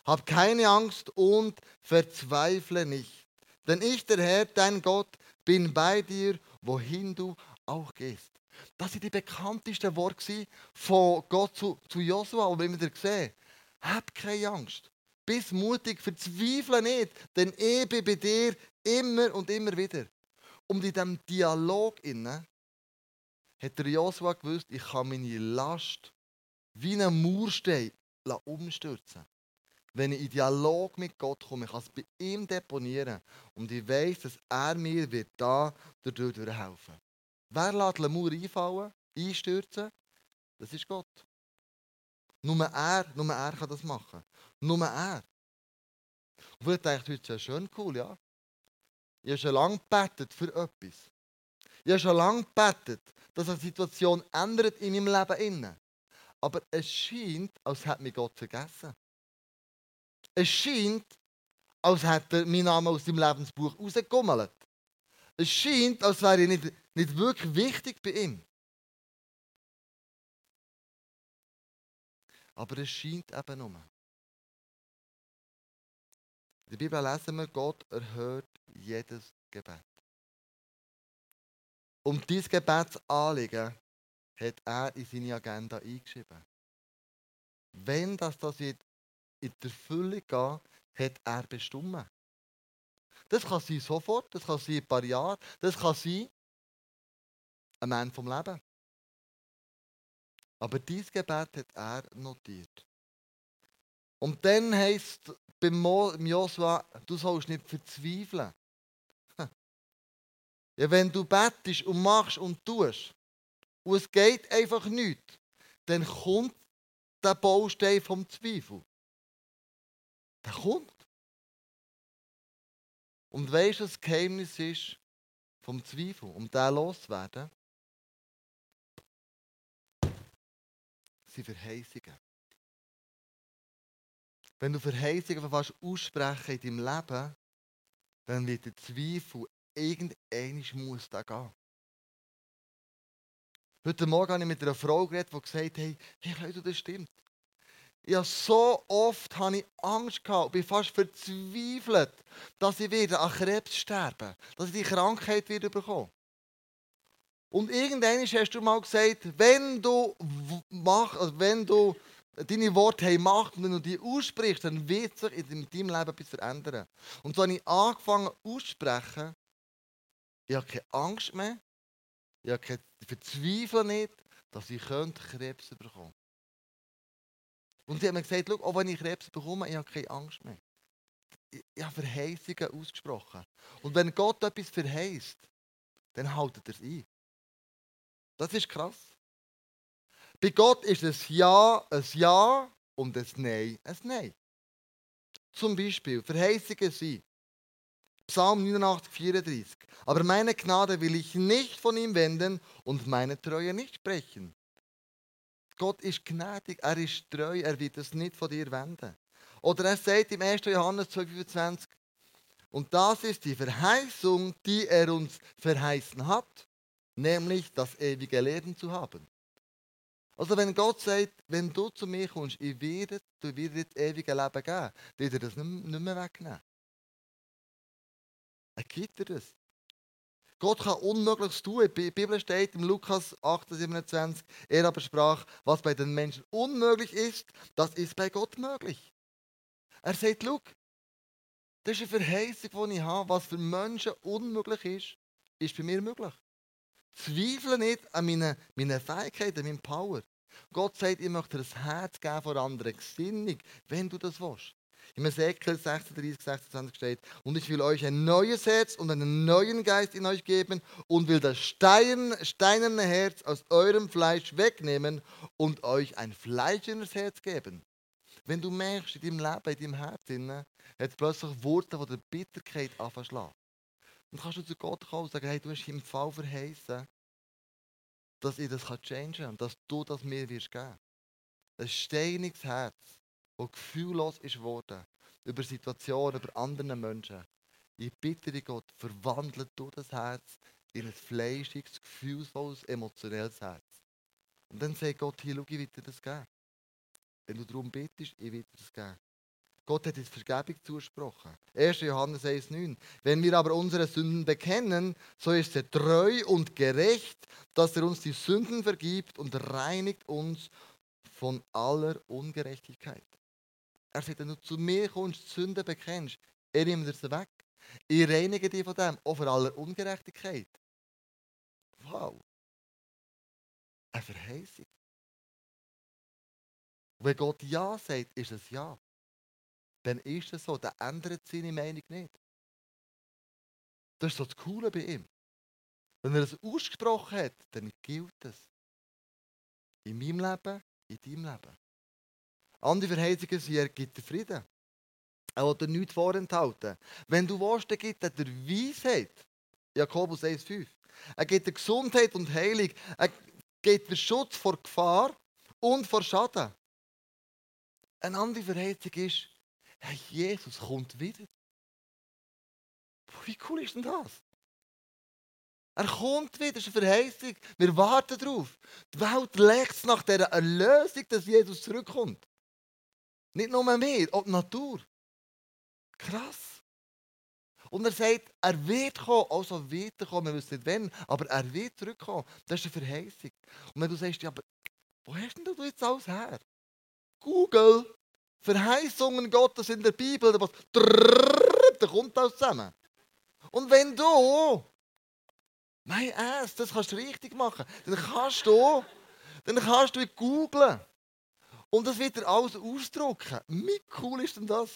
Hab 0.04 0.26
keine 0.26 0.68
Angst 0.68 1.10
und 1.16 1.58
verzweifle 1.82 2.86
nicht. 2.86 3.26
Denn 3.66 3.82
ich, 3.82 4.04
der 4.06 4.18
Herr, 4.18 4.44
dein 4.46 4.82
Gott, 4.82 5.08
bin 5.44 5.72
bei 5.72 6.02
dir, 6.02 6.38
wohin 6.62 7.14
du 7.14 7.34
auch 7.66 7.94
gehst. 7.94 8.32
Das 8.76 8.92
sind 8.92 9.04
die 9.04 9.10
bekanntesten 9.10 9.94
Worte 9.96 10.46
von 10.72 11.22
Gott 11.28 11.56
zu, 11.56 11.78
zu 11.88 12.00
Josua, 12.00 12.46
und 12.46 12.60
wir 12.60 12.90
gesehen 12.90 13.32
Hab 13.80 14.14
keine 14.14 14.48
Angst. 14.48 14.90
Bist 15.24 15.52
mutig, 15.52 16.00
verzweifle 16.00 16.82
nicht, 16.82 17.12
denn 17.36 17.52
ich 17.56 17.88
bin 17.88 18.04
bei 18.04 18.16
dir 18.16 18.56
immer 18.82 19.34
und 19.34 19.48
immer 19.50 19.76
wieder. 19.76 20.06
Und 20.66 20.84
in 20.84 20.92
diesem 20.92 21.18
Dialog 21.26 22.02
inne 22.04 22.44
hat 23.60 23.78
Joshua 23.78 24.32
gewusst, 24.32 24.66
ich 24.70 24.82
kann 24.82 25.08
meine 25.08 25.38
Last 25.38 26.12
wie 26.74 27.00
ein 27.00 27.22
Mauerstein 27.22 27.92
umstürzen. 28.44 29.24
Wenn 29.92 30.12
ich 30.12 30.20
in 30.20 30.30
Dialog 30.30 30.96
mit 30.98 31.18
Gott 31.18 31.44
komme, 31.46 31.64
ich 31.64 31.70
kann 31.70 31.80
es 31.80 31.88
bei 31.88 32.04
ihm 32.18 32.46
deponieren 32.46 33.20
und 33.54 33.70
ich 33.72 33.86
weiß, 33.86 34.20
dass 34.20 34.38
er 34.48 34.74
mir 34.74 35.10
wird 35.10 35.30
da 35.36 35.74
dadurch 36.02 36.36
helfen. 36.36 36.94
Wer 37.48 37.72
lässt 37.72 37.98
Lemur 37.98 38.30
einfallen, 38.30 38.92
einstürzen? 39.16 39.90
Das 40.58 40.72
ist 40.72 40.86
Gott. 40.86 41.26
Nur 42.42 42.64
er, 42.64 43.04
nur 43.14 43.34
er 43.34 43.52
kann 43.52 43.68
das 43.68 43.82
machen. 43.82 44.22
Nur 44.60 44.86
er. 44.86 45.22
Und 46.58 46.64
vielleicht 46.64 46.86
denkt 46.86 47.08
heute, 47.08 47.34
ist 47.34 47.42
schön 47.42 47.68
cool, 47.76 47.96
ja. 47.96 48.16
Ich 49.22 49.30
habe 49.30 49.38
schon 49.38 49.54
lange 49.54 49.78
gebetet 49.78 50.32
für 50.32 50.48
etwas. 50.48 51.10
Ich 51.84 51.90
habe 51.90 51.98
schon 51.98 52.16
lange 52.16 52.44
gebetet, 52.44 53.12
dass 53.34 53.48
eine 53.48 53.58
Situation 53.58 54.22
ändert 54.32 54.78
in 54.80 54.92
meinem 54.92 55.28
Leben. 55.28 55.76
Aber 56.40 56.62
es 56.70 56.90
scheint, 56.90 57.52
als 57.64 57.84
hätte 57.84 58.02
mich 58.02 58.14
Gott 58.14 58.38
vergessen. 58.38 58.94
Es 60.34 60.48
scheint, 60.48 61.06
als 61.82 62.02
hätte 62.02 62.38
er 62.38 62.46
meinen 62.46 62.64
Namen 62.64 62.88
aus 62.88 63.04
dem 63.04 63.18
Lebensbuch 63.18 63.78
rausgegummelt. 63.78 64.52
Es 65.36 65.48
scheint, 65.48 66.02
als 66.02 66.22
wäre 66.22 66.42
ich 66.42 66.48
nicht, 66.48 66.72
nicht 66.94 67.16
wirklich 67.16 67.54
wichtig 67.54 68.02
bei 68.02 68.10
ihm. 68.10 68.44
Aber 72.54 72.78
es 72.78 72.90
scheint 72.90 73.32
eben 73.32 73.58
nur. 73.58 73.90
In 76.66 76.70
der 76.70 76.76
Bibel 76.76 77.02
lesen 77.02 77.36
wir, 77.36 77.48
Gott 77.48 77.84
erhört 77.90 78.60
jedes 78.66 79.34
Gebet. 79.50 79.82
Und 82.02 82.28
dieses 82.28 82.48
Gebetsanliegen 82.48 83.74
hat 84.38 84.62
er 84.64 84.94
in 84.94 85.04
seine 85.04 85.34
Agenda 85.34 85.78
eingeschrieben. 85.78 86.44
Wenn 87.72 88.16
das, 88.16 88.38
das 88.38 88.60
in 89.40 89.52
der 89.62 89.70
Fülle 89.70 90.20
geht, 90.20 90.30
hat 90.30 91.20
er 91.24 91.42
bestimmt. 91.48 92.06
Das 93.28 93.44
kann 93.44 93.60
sein 93.60 93.80
sofort, 93.80 94.34
das 94.34 94.44
kann 94.44 94.58
sein 94.58 94.76
ein 94.76 94.86
paar 94.86 95.04
Jahre, 95.04 95.38
das 95.60 95.78
kann 95.78 95.94
sein 95.94 96.28
ein 97.80 97.92
Ende 97.92 98.14
vom 98.14 98.28
Leben. 98.28 98.60
Aber 100.58 100.78
dieses 100.78 101.10
Gebet 101.10 101.56
hat 101.56 101.74
er 101.74 102.02
notiert. 102.14 102.86
Und 104.18 104.44
dann 104.44 104.74
heisst 104.74 105.32
beim 105.58 106.26
Josua, 106.26 106.84
du 107.06 107.16
sollst 107.16 107.48
nicht 107.48 107.66
verzweifeln. 107.68 108.52
Ja, 110.76 110.90
wenn 110.90 111.12
du 111.12 111.24
bettest 111.24 111.82
und 111.82 112.00
machst 112.02 112.38
und 112.38 112.64
tust, 112.64 113.14
und 113.82 113.96
es 113.96 114.10
geht 114.10 114.50
einfach 114.52 114.86
nicht, 114.86 115.38
dann 115.86 116.04
kommt 116.04 116.54
der 117.22 117.34
Baustein 117.34 118.00
vom 118.00 118.28
Zweifel. 118.28 118.82
Der 120.44 120.52
kommt. 120.52 121.06
Und 123.30 123.50
weißt 123.50 123.80
du, 123.80 123.84
das 123.84 124.00
Geheimnis 124.00 124.58
ist 124.58 124.98
vom 125.60 125.84
Zweifel, 125.84 126.30
um 126.30 126.50
den 126.50 126.74
loszuwerden? 126.74 127.50
Sie 131.26 131.44
Verheißungen. 131.44 132.18
Wenn 134.58 134.72
du 134.72 134.80
Verheißungen 134.80 135.48
fast 135.48 135.74
aussprechen 135.80 136.58
in 136.60 136.60
deinem 136.60 136.84
Leben, 136.84 137.36
dann 138.26 138.46
wird 138.46 138.64
der 138.66 138.76
Zweifel 138.76 139.46
irgendeiner 139.74 140.74
muss 140.74 141.08
da 141.08 141.22
gehen. 141.22 141.50
Heute 143.84 144.06
Morgen 144.06 144.32
habe 144.32 144.42
ich 144.42 144.48
mit 144.48 144.62
einer 144.62 144.74
Frau 144.74 145.06
geredet, 145.06 145.32
die 145.32 145.40
gesagt 145.40 145.64
hat, 145.64 145.78
hey, 145.78 145.96
hey 146.20 146.62
das 146.62 146.76
stimmt. 146.76 147.10
Ich 148.02 148.14
habe 148.14 148.24
so 148.24 148.82
oft 148.88 149.36
habe 149.36 149.58
ich 149.58 149.66
Angst 149.82 150.24
gehabt 150.24 150.52
bin 150.52 150.64
fast 150.64 150.90
verzweifelt, 150.90 152.12
dass 152.58 152.80
ich 152.80 152.90
wieder 152.90 153.20
an 153.20 153.30
Krebs 153.30 153.76
sterbe, 153.76 154.36
dass 154.56 154.68
ich 154.68 154.72
die 154.72 154.82
Krankheit 154.82 155.48
wieder 155.48 155.68
bekomme. 155.68 156.10
Und 157.50 157.70
irgendwann 157.70 158.24
hast 158.24 158.50
du 158.50 158.60
mal 158.60 158.80
gesagt, 158.80 159.26
wenn 159.36 159.82
du 159.82 160.14
mach, 160.70 161.16
also 161.16 161.38
wenn 161.38 161.66
du 161.66 161.96
deine 162.36 162.74
Worte 162.74 163.06
haben 163.06 163.22
Macht 163.22 163.56
und 163.56 163.64
wenn 163.64 163.72
du 163.72 163.80
die 163.80 163.98
aussprichst, 163.98 164.64
dann 164.64 164.88
wird 164.88 165.18
sich 165.18 165.32
in 165.32 165.68
deinem 165.68 165.88
Leben 165.88 166.10
etwas 166.10 166.28
verändern. 166.28 166.86
Und 167.22 167.34
so 167.36 167.42
habe 167.42 167.54
ich 167.54 167.66
angefangen 167.66 168.30
auszusprechen, 168.44 169.34
ich 170.46 170.56
habe 170.56 170.66
keine 170.66 170.84
Angst 170.92 171.34
mehr, 171.34 171.58
ich 172.44 172.78
verzweifle 173.06 173.84
nicht, 173.84 174.14
dass 174.52 174.70
ich 174.70 174.82
Krebs 174.82 175.70
bekommen 175.76 176.14
Und 177.90 178.00
sie 178.00 178.06
haben 178.06 178.14
mir 178.14 178.22
gesagt, 178.22 178.48
auch 178.52 178.76
wenn 178.76 178.86
ich 178.86 179.00
Krebs 179.00 179.28
bekomme, 179.30 179.68
ich 179.68 179.74
habe 179.74 179.90
keine 179.90 180.08
Angst 180.10 180.44
mehr. 180.44 180.56
Ich 181.74 181.82
habe 181.82 181.92
Verheißungen 181.92 182.70
ausgesprochen. 182.72 183.44
Und 183.82 183.96
wenn 183.96 184.14
Gott 184.14 184.44
etwas 184.44 184.70
verheißt, 184.70 185.36
dann 186.12 186.36
haltet 186.36 186.68
er 186.68 186.74
es 186.76 186.80
ein. 186.80 187.04
Das 188.36 188.54
ist 188.54 188.68
krass. 188.68 188.94
Bei 190.40 190.50
Gott 190.50 190.84
ist 190.84 191.02
es 191.02 191.28
Ja 191.30 191.84
ein 191.90 192.04
Ja 192.14 192.70
und 192.94 193.16
ein 193.16 193.26
Nein 193.34 193.76
ein 193.82 193.96
Nein. 194.04 194.34
Zum 195.50 195.74
Beispiel, 195.74 196.22
Verheißungen 196.22 196.92
sind 196.92 197.24
Psalm 198.28 198.62
89, 198.62 199.10
34. 199.10 199.76
Aber 200.06 200.22
meine 200.22 200.54
Gnade 200.54 201.00
will 201.00 201.16
ich 201.16 201.34
nicht 201.34 201.80
von 201.80 201.96
ihm 201.96 202.14
wenden 202.14 202.60
und 202.84 203.08
meine 203.08 203.42
Treue 203.42 203.74
nicht 203.74 204.04
brechen. 204.04 204.54
Gott 205.80 206.02
ist 206.02 206.26
gnädig, 206.26 206.78
er 206.82 206.98
ist 206.98 207.30
treu, 207.30 207.58
er 207.58 207.80
wird 207.80 207.96
es 207.96 208.12
nicht 208.12 208.36
von 208.36 208.50
dir 208.50 208.70
wenden. 208.70 209.16
Oder 209.62 209.86
er 209.86 209.96
sagt 209.96 210.30
im 210.30 210.42
1. 210.42 210.66
Johannes 210.66 211.08
2,25, 211.08 211.88
und 212.70 212.92
das 212.92 213.24
ist 213.24 213.46
die 213.46 213.54
Verheißung, 213.54 214.54
die 214.66 214.86
er 214.86 215.10
uns 215.10 215.38
verheißen 215.58 216.26
hat, 216.26 216.68
nämlich 217.16 217.72
das 217.72 217.98
ewige 217.98 218.42
Leben 218.42 218.76
zu 218.76 218.92
haben. 218.92 219.26
Also 220.36 220.54
wenn 220.54 220.74
Gott 220.74 221.00
sagt, 221.00 221.42
wenn 221.48 221.72
du 221.72 221.88
zu 221.88 222.06
mir 222.06 222.28
kommst, 222.28 222.60
ich 222.60 222.78
werde, 222.78 223.18
du 223.40 223.50
dir 223.50 223.70
das 223.70 223.96
ewige 223.96 224.34
Leben 224.34 224.62
geben, 224.62 224.90
wird 225.16 225.32
er 225.32 225.38
das 225.38 225.56
nicht 225.56 226.00
mehr 226.00 226.16
wegnehmen. 226.16 226.60
Er 228.74 228.84
gibt 228.84 229.18
dir 229.18 229.24
das. 229.24 229.54
Gott 230.60 230.80
kann 230.80 230.98
Unmögliches 230.98 231.62
tun. 231.62 231.88
Die 231.96 232.10
Bibel 232.10 232.38
steht 232.38 232.74
im 232.74 232.84
Lukas 232.84 233.34
8, 233.42 233.70
27, 233.70 234.44
er 234.68 234.84
aber 234.84 235.00
sprach, 235.00 235.44
was 235.64 235.82
bei 235.82 235.94
den 235.94 236.14
Menschen 236.14 236.44
unmöglich 236.50 237.12
ist, 237.14 237.46
das 237.74 237.94
ist 237.94 238.14
bei 238.14 238.28
Gott 238.28 238.58
möglich. 238.58 239.12
Er 240.02 240.14
sagt, 240.14 240.44
schau, 240.44 240.60
das 241.84 242.00
ist 242.00 242.12
eine 242.12 242.24
Verheißung, 242.24 242.90
die 242.90 242.96
ich 242.96 243.00
habe. 243.00 243.28
Was 243.30 243.46
für 243.46 243.58
Menschen 243.58 244.12
unmöglich 244.20 244.84
ist, 244.84 245.16
ist 245.58 245.76
bei 245.76 245.82
mir 245.82 246.02
möglich. 246.02 246.34
Zweifle 247.14 247.78
nicht 247.78 248.14
an 248.14 248.26
meinen, 248.26 248.56
meinen 248.74 249.00
Fähigkeiten, 249.00 249.60
an 249.60 249.64
meinem 249.64 249.80
Power. 249.80 250.22
Gott 250.72 250.96
sagt, 250.96 251.20
ich 251.20 251.28
möchte 251.28 251.56
dir 251.56 251.64
ein 251.64 251.82
Herz 251.84 252.20
geben 252.20 252.42
vor 252.42 252.56
anderen 252.56 252.96
Gesinnung, 252.96 253.56
wenn 253.88 254.08
du 254.08 254.18
das 254.18 254.38
willst. 254.40 254.74
Im 255.16 255.26
Ezekiel 255.26 255.76
36, 255.76 256.42
26 256.42 256.96
steht, 256.96 257.20
und 257.42 257.56
ich 257.56 257.68
will 257.68 257.80
euch 257.80 258.04
ein 258.06 258.24
neues 258.24 258.66
Herz 258.66 258.94
und 258.94 259.10
einen 259.10 259.44
neuen 259.44 259.82
Geist 259.82 260.14
in 260.14 260.26
euch 260.26 260.44
geben 260.44 260.80
und 261.06 261.28
will 261.28 261.40
das 261.40 261.58
Stein, 261.58 262.34
steinerne 262.42 263.02
Herz 263.02 263.42
aus 263.42 263.64
eurem 263.70 264.08
Fleisch 264.08 264.56
wegnehmen 264.56 265.20
und 265.56 265.82
euch 265.84 266.16
ein 266.18 266.32
fleischernes 266.32 267.14
Herz 267.14 267.42
geben. 267.42 267.82
Wenn 268.46 268.60
du 268.60 268.70
merkst, 268.70 269.16
in 269.16 269.38
deinem 269.38 269.38
Leben, 269.38 269.78
in 269.78 269.92
deinem 269.92 270.48
Herz, 270.48 270.66
hat 270.98 271.16
plötzlich 271.16 271.64
Worte, 271.64 271.98
die 271.98 272.06
der 272.06 272.20
Bitterkeit 272.30 272.90
anfangen 272.98 273.50
Und 274.30 274.40
kannst 274.40 274.58
du 274.58 274.62
zu 274.62 274.76
Gott 274.76 275.06
kommen 275.06 275.24
und 275.24 275.32
sagen, 275.32 275.46
hey, 275.46 275.60
du 275.60 275.70
hast 275.70 275.86
im 275.88 276.00
Fall 276.00 276.30
verheißen, 276.30 277.06
dass 278.40 278.58
ich 278.58 278.68
das 278.68 278.84
changen 279.02 279.32
kann 279.32 279.56
dass 279.56 279.74
du 279.86 280.04
das 280.04 280.24
mir 280.24 280.48
wirst 280.48 280.70
geben. 280.70 280.98
Ein 281.78 281.88
steiniges 281.88 282.64
Herz 282.64 283.19
der 283.66 283.72
gefühllos 283.72 284.38
ist 284.38 284.60
worden 284.60 285.04
über 285.44 285.62
Situationen, 285.62 286.40
über 286.40 286.56
andere 286.56 286.96
Menschen. 286.96 287.44
Ich 287.96 288.12
bitte 288.12 288.50
dich, 288.50 288.64
Gott, 288.64 288.90
verwandle 288.96 289.68
du 289.76 289.90
das 289.90 290.10
Herz 290.10 290.58
in 290.92 291.06
ein 291.06 291.12
fleischiges, 291.12 292.00
gefühlvolles, 292.00 292.82
emotionelles 292.84 293.60
Herz. 293.60 293.84
Und 294.68 294.80
dann 294.80 294.94
sagt 294.94 295.18
Gott, 295.18 295.40
hier, 295.42 295.54
schau, 295.54 295.64
ich 295.68 295.78
will 295.78 295.86
dir 295.86 296.02
das 296.02 296.22
geben. 296.22 296.46
Wenn 297.46 297.56
du 297.56 297.64
darum 297.64 297.90
bittest, 297.90 298.34
ich 298.38 298.52
will 298.52 298.62
dir 298.62 298.76
das 298.78 298.92
geben. 298.92 299.16
Gott 299.84 300.06
hat 300.06 300.16
jetzt 300.16 300.32
Vergebung 300.32 300.76
zugesprochen. 300.84 301.50
1. 301.74 302.00
Johannes 302.02 302.44
1,9. 302.44 302.96
Wenn 303.24 303.42
wir 303.42 303.58
aber 303.58 303.74
unsere 303.74 304.06
Sünden 304.06 304.44
bekennen, 304.44 305.16
so 305.36 305.50
ist 305.50 305.74
er 305.74 305.90
treu 305.90 306.44
und 306.46 306.76
gerecht, 306.76 307.48
dass 307.74 307.96
er 307.96 308.04
uns 308.04 308.20
die 308.20 308.32
Sünden 308.32 308.84
vergibt 308.84 309.38
und 309.38 309.54
reinigt 309.72 310.28
uns 310.28 310.70
von 311.32 311.62
aller 311.72 312.20
Ungerechtigkeit. 312.28 313.24
Er 314.12 314.22
sagt, 314.22 314.38
wenn 314.40 314.48
du 314.48 314.56
zu 314.60 314.76
mir 314.76 315.08
kommst, 315.08 315.44
die 315.44 315.48
Sünde 315.48 315.84
bekennst, 315.84 316.38
er 316.72 316.84
nimmt 316.84 317.06
dir 317.06 317.12
sie 317.12 317.30
weg. 317.30 317.48
Ich 318.08 318.28
reinige 318.28 318.68
dich 318.68 318.84
von 318.84 318.94
dem, 318.94 319.18
auch 319.24 319.36
von 319.36 319.48
aller 319.48 319.76
Ungerechtigkeit. 319.76 320.68
Wow. 322.02 322.40
Eine 324.12 324.22
Verheißung. 324.22 324.86
Wenn 327.22 327.36
Gott 327.36 327.62
Ja 327.62 327.98
sagt, 327.98 328.36
ist 328.38 328.52
es 328.52 328.70
Ja. 328.70 328.98
dann 330.02 330.18
ist 330.20 330.52
es 330.52 330.64
so. 330.64 330.78
Dann 330.78 330.94
ändert 330.98 331.46
seine 331.46 331.72
Meinung 331.72 332.02
nicht. 332.08 332.40
Das 334.18 334.32
ist 334.32 334.38
so 334.38 334.44
das 334.44 334.56
Coole 334.56 334.90
bei 334.90 335.00
ihm. 335.04 335.26
Wenn 336.22 336.34
er 336.34 336.42
es 336.42 336.62
ausgesprochen 336.62 337.38
hat, 337.38 337.54
dann 337.70 337.90
gilt 338.02 338.44
es. 338.44 338.70
In 340.04 340.18
meinem 340.18 340.40
Leben, 340.40 340.82
in 341.08 341.18
deinem 341.18 341.44
Leben. 341.44 341.79
Andere 342.80 343.14
Verheißungen 343.14 343.60
sind, 343.60 343.76
er 343.76 343.88
gibt 343.88 344.16
dir 344.16 344.22
Frieden. 344.22 344.64
Er 345.54 345.66
will 345.66 345.74
dir 345.74 345.88
nichts 345.88 346.14
vorenthalten. 346.14 346.96
Wenn 347.28 347.46
du 347.46 347.58
willst, 347.58 347.90
dann 347.90 347.98
gibt 347.98 348.22
er 348.22 348.30
dir 348.30 348.46
Weisheit. 348.46 349.46
Jakobus 349.94 350.42
1,5. 350.42 350.86
Er 351.36 351.44
gibt 351.44 351.66
dir 351.66 351.72
Gesundheit 351.72 352.34
und 352.34 352.52
Heilung. 352.52 352.90
Er 353.18 353.28
gibt 353.82 354.10
dir 354.10 354.16
Schutz 354.16 354.56
vor 354.56 354.80
Gefahr 354.82 355.36
und 355.80 356.06
vor 356.06 356.22
Schaden. 356.22 356.72
Eine 358.20 358.38
andere 358.38 358.64
Verheißung 358.64 359.12
ist, 359.14 359.48
hey, 359.98 360.18
Jesus 360.30 360.78
kommt 360.78 361.18
wieder. 361.18 361.44
Wie 363.44 363.58
cool 363.68 363.82
ist 363.82 363.94
denn 363.94 364.02
das? 364.02 364.30
Er 365.94 366.06
kommt 366.06 366.58
wieder, 366.60 366.72
das 366.72 366.86
ist 366.86 366.96
eine 366.96 367.06
Verheißung. 367.06 367.54
Wir 367.76 367.96
warten 367.96 368.38
darauf. 368.38 368.78
Die 369.12 369.20
Welt 369.20 369.56
legt 369.56 370.04
nach 370.04 370.22
dieser 370.22 370.46
Erlösung, 370.46 371.24
dass 371.28 371.46
Jesus 371.46 371.82
zurückkommt. 371.82 372.46
Nicht 373.52 373.70
nur 373.70 373.84
mehr, 373.84 374.28
auch 374.32 374.44
die 374.44 374.50
Natur. 374.50 375.00
Krass. 376.18 376.82
Und 377.90 378.04
er 378.04 378.12
sagt, 378.12 378.52
er 378.60 378.86
wird 378.86 379.18
kommen, 379.18 379.46
also 379.50 379.90
wird 379.90 380.14
er 380.18 380.26
kommen, 380.26 380.46
wir 380.46 380.54
wissen 380.54 380.74
nicht 380.74 380.86
wann, 380.86 381.10
aber 381.26 381.46
er 381.46 381.72
wird 381.72 381.98
zurückkommen. 381.98 382.44
Das 382.66 382.84
ist 382.84 382.96
eine 382.96 383.04
Verheißung. 383.04 383.50
Und 383.94 384.02
wenn 384.02 384.10
du 384.10 384.16
sagst, 384.16 384.42
ja, 384.42 384.50
aber 384.50 384.62
wo 385.24 385.34
hast 385.34 385.56
denn 385.56 385.64
du 385.64 385.74
jetzt 385.82 386.02
alles 386.02 386.26
her? 386.28 386.58
Google, 387.40 388.14
Verheißungen 388.60 389.50
Gottes 389.50 389.88
in 389.88 390.02
der 390.02 390.12
Bibel, 390.12 390.52
da, 390.52 390.60
was, 390.60 390.70
da 391.98 392.06
kommt 392.06 392.36
das 392.36 392.52
zusammen. 392.52 392.92
Und 393.72 393.90
wenn 393.90 394.14
du, 394.14 394.84
mein 396.04 396.32
Ass, 396.34 396.74
das 396.74 396.92
kannst 396.92 397.10
du 397.10 397.16
richtig 397.16 397.54
machen, 397.54 397.84
dann 398.04 398.14
kannst 398.14 398.66
du, 398.66 399.04
dann 399.64 399.76
kannst 399.76 400.14
du 400.14 400.26
googlen. 400.28 401.00
Und 401.90 402.06
das 402.06 402.18
wird 402.18 402.36
dir 402.36 402.46
alles 402.46 402.76
ausdrucken. 402.76 403.60
Wie 403.66 404.00
cool 404.22 404.42
ist 404.42 404.56
denn 404.56 404.66
das? 404.66 404.90